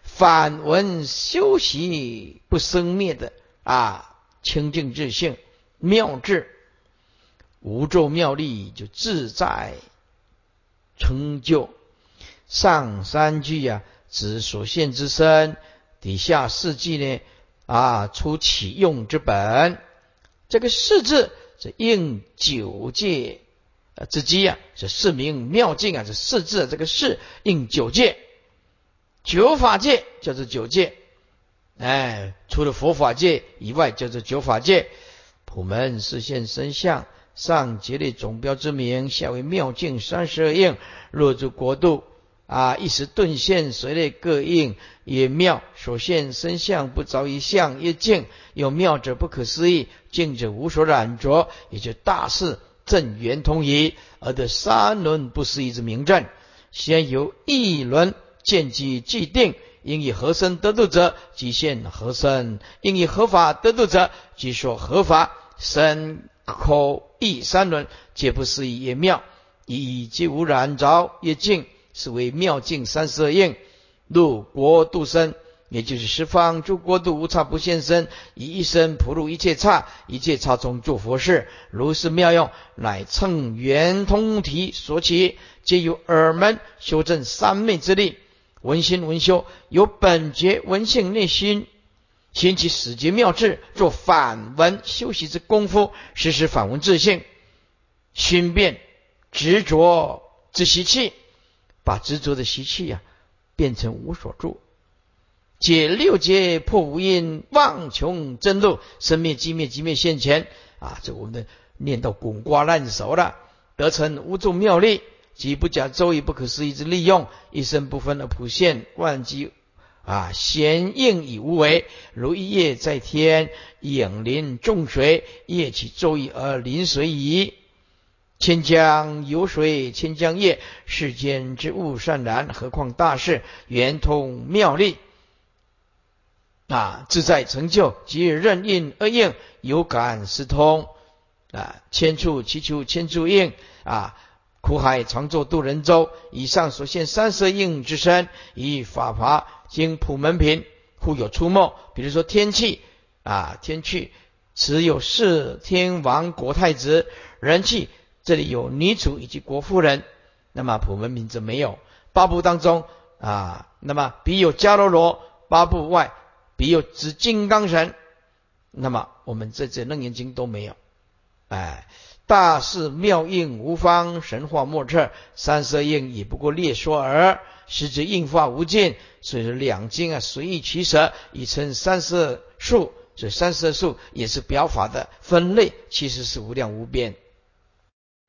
[0.03, 3.33] 反文修习不生灭的
[3.63, 5.37] 啊清净自性
[5.79, 6.49] 妙智，
[7.61, 9.75] 无咒妙力就自在
[10.97, 11.74] 成就。
[12.55, 15.57] 上三句呀，指所现之身；
[16.01, 17.21] 底下四句呢，
[17.67, 19.77] 啊，出启用之本。
[20.49, 23.41] 这个“四”字，是应九界
[23.97, 28.19] 啊之机啊，是四名妙境啊，这四字这个“四”应九界，
[29.25, 30.95] 九法界叫做九界。
[31.79, 34.87] 哎，除了佛法界以外，叫做九法界。
[35.45, 40.77] 普门视现身相，上结列总标之名，下为妙境三十二应。
[41.11, 42.05] 若诸国度
[42.47, 45.63] 啊，一时顿现，随类各应也妙。
[45.77, 56.27] 所现身相不着一相，一境有妙者不可思议，境者无所染着，也就大事正圆通矣，而得三轮不思议之名证。
[56.71, 59.55] 先由一轮见机既定。
[59.83, 65.33] 应以何身得度者，即现何身；应以合法得度者，即说合法。
[65.59, 69.23] 身口意三轮，皆不思议也妙。
[69.67, 73.57] 以即无染着也净，是为妙境三十二应。
[74.07, 75.35] 入国度身，
[75.71, 81.49] 也就是十方诸国度无差不现身，以一身普入一切刹，一切刹中做佛事。
[81.71, 88.19] 如是妙用，乃乘圆通体所起，皆由耳门修正三昧之力。
[88.61, 91.67] 文心文修，有本觉文性内心，
[92.33, 97.23] 兴起始觉妙智，做反文修习之功夫，实施反文自性，
[98.13, 98.81] 心变
[99.33, 100.23] 执着
[100.53, 101.13] 之习气，
[101.85, 103.03] 把执着的习气呀
[103.57, 104.59] 变成无所住，
[105.61, 110.99] 解六劫破无因，妄穷真路，生灭寂灭寂灭现前啊！
[111.03, 113.37] 这我们的念到滚瓜烂熟了，
[113.77, 115.03] 得成无众妙力。
[115.35, 119.51] 即不假周易不可思议之利用，一生不分而普现万机
[120.05, 127.55] 啊，显应以无为，如一叶在天，影临众水，叶起周易而临水矣。
[128.45, 134.99] 千江有水千江月，世间之物善然，何况大事圆通妙力
[136.69, 139.33] 啊，自在成就，即任应而应，
[139.63, 140.87] 有感思通
[141.53, 144.15] 啊，千处祈求千处应啊。
[144.61, 150.67] 苦海常作渡人舟，以上所现三色应之身，以法华经普门品，
[150.99, 151.75] 互有出没。
[151.95, 152.83] 比如说天气
[153.23, 154.13] 啊，天气
[154.55, 157.07] 持有四天王国太子
[157.41, 157.89] 人气，
[158.25, 160.03] 这里有女主以及国夫人，
[160.53, 161.79] 那么普门名字没有。
[162.13, 162.85] 八部当中
[163.21, 166.13] 啊，那么比有迦罗罗，八部外
[166.57, 167.95] 比有指金刚神，
[168.71, 170.75] 那么我们这这楞严经都没有，
[171.49, 171.87] 哎。
[172.27, 175.11] 大事妙应无方，神话莫测。
[175.35, 178.97] 三色应也不过列说耳，实质应化无尽。
[179.21, 182.95] 所以说两经啊随意取舍，以称三色数。
[183.15, 187.15] 所以三色数也是表法的分类，其实是无量无边。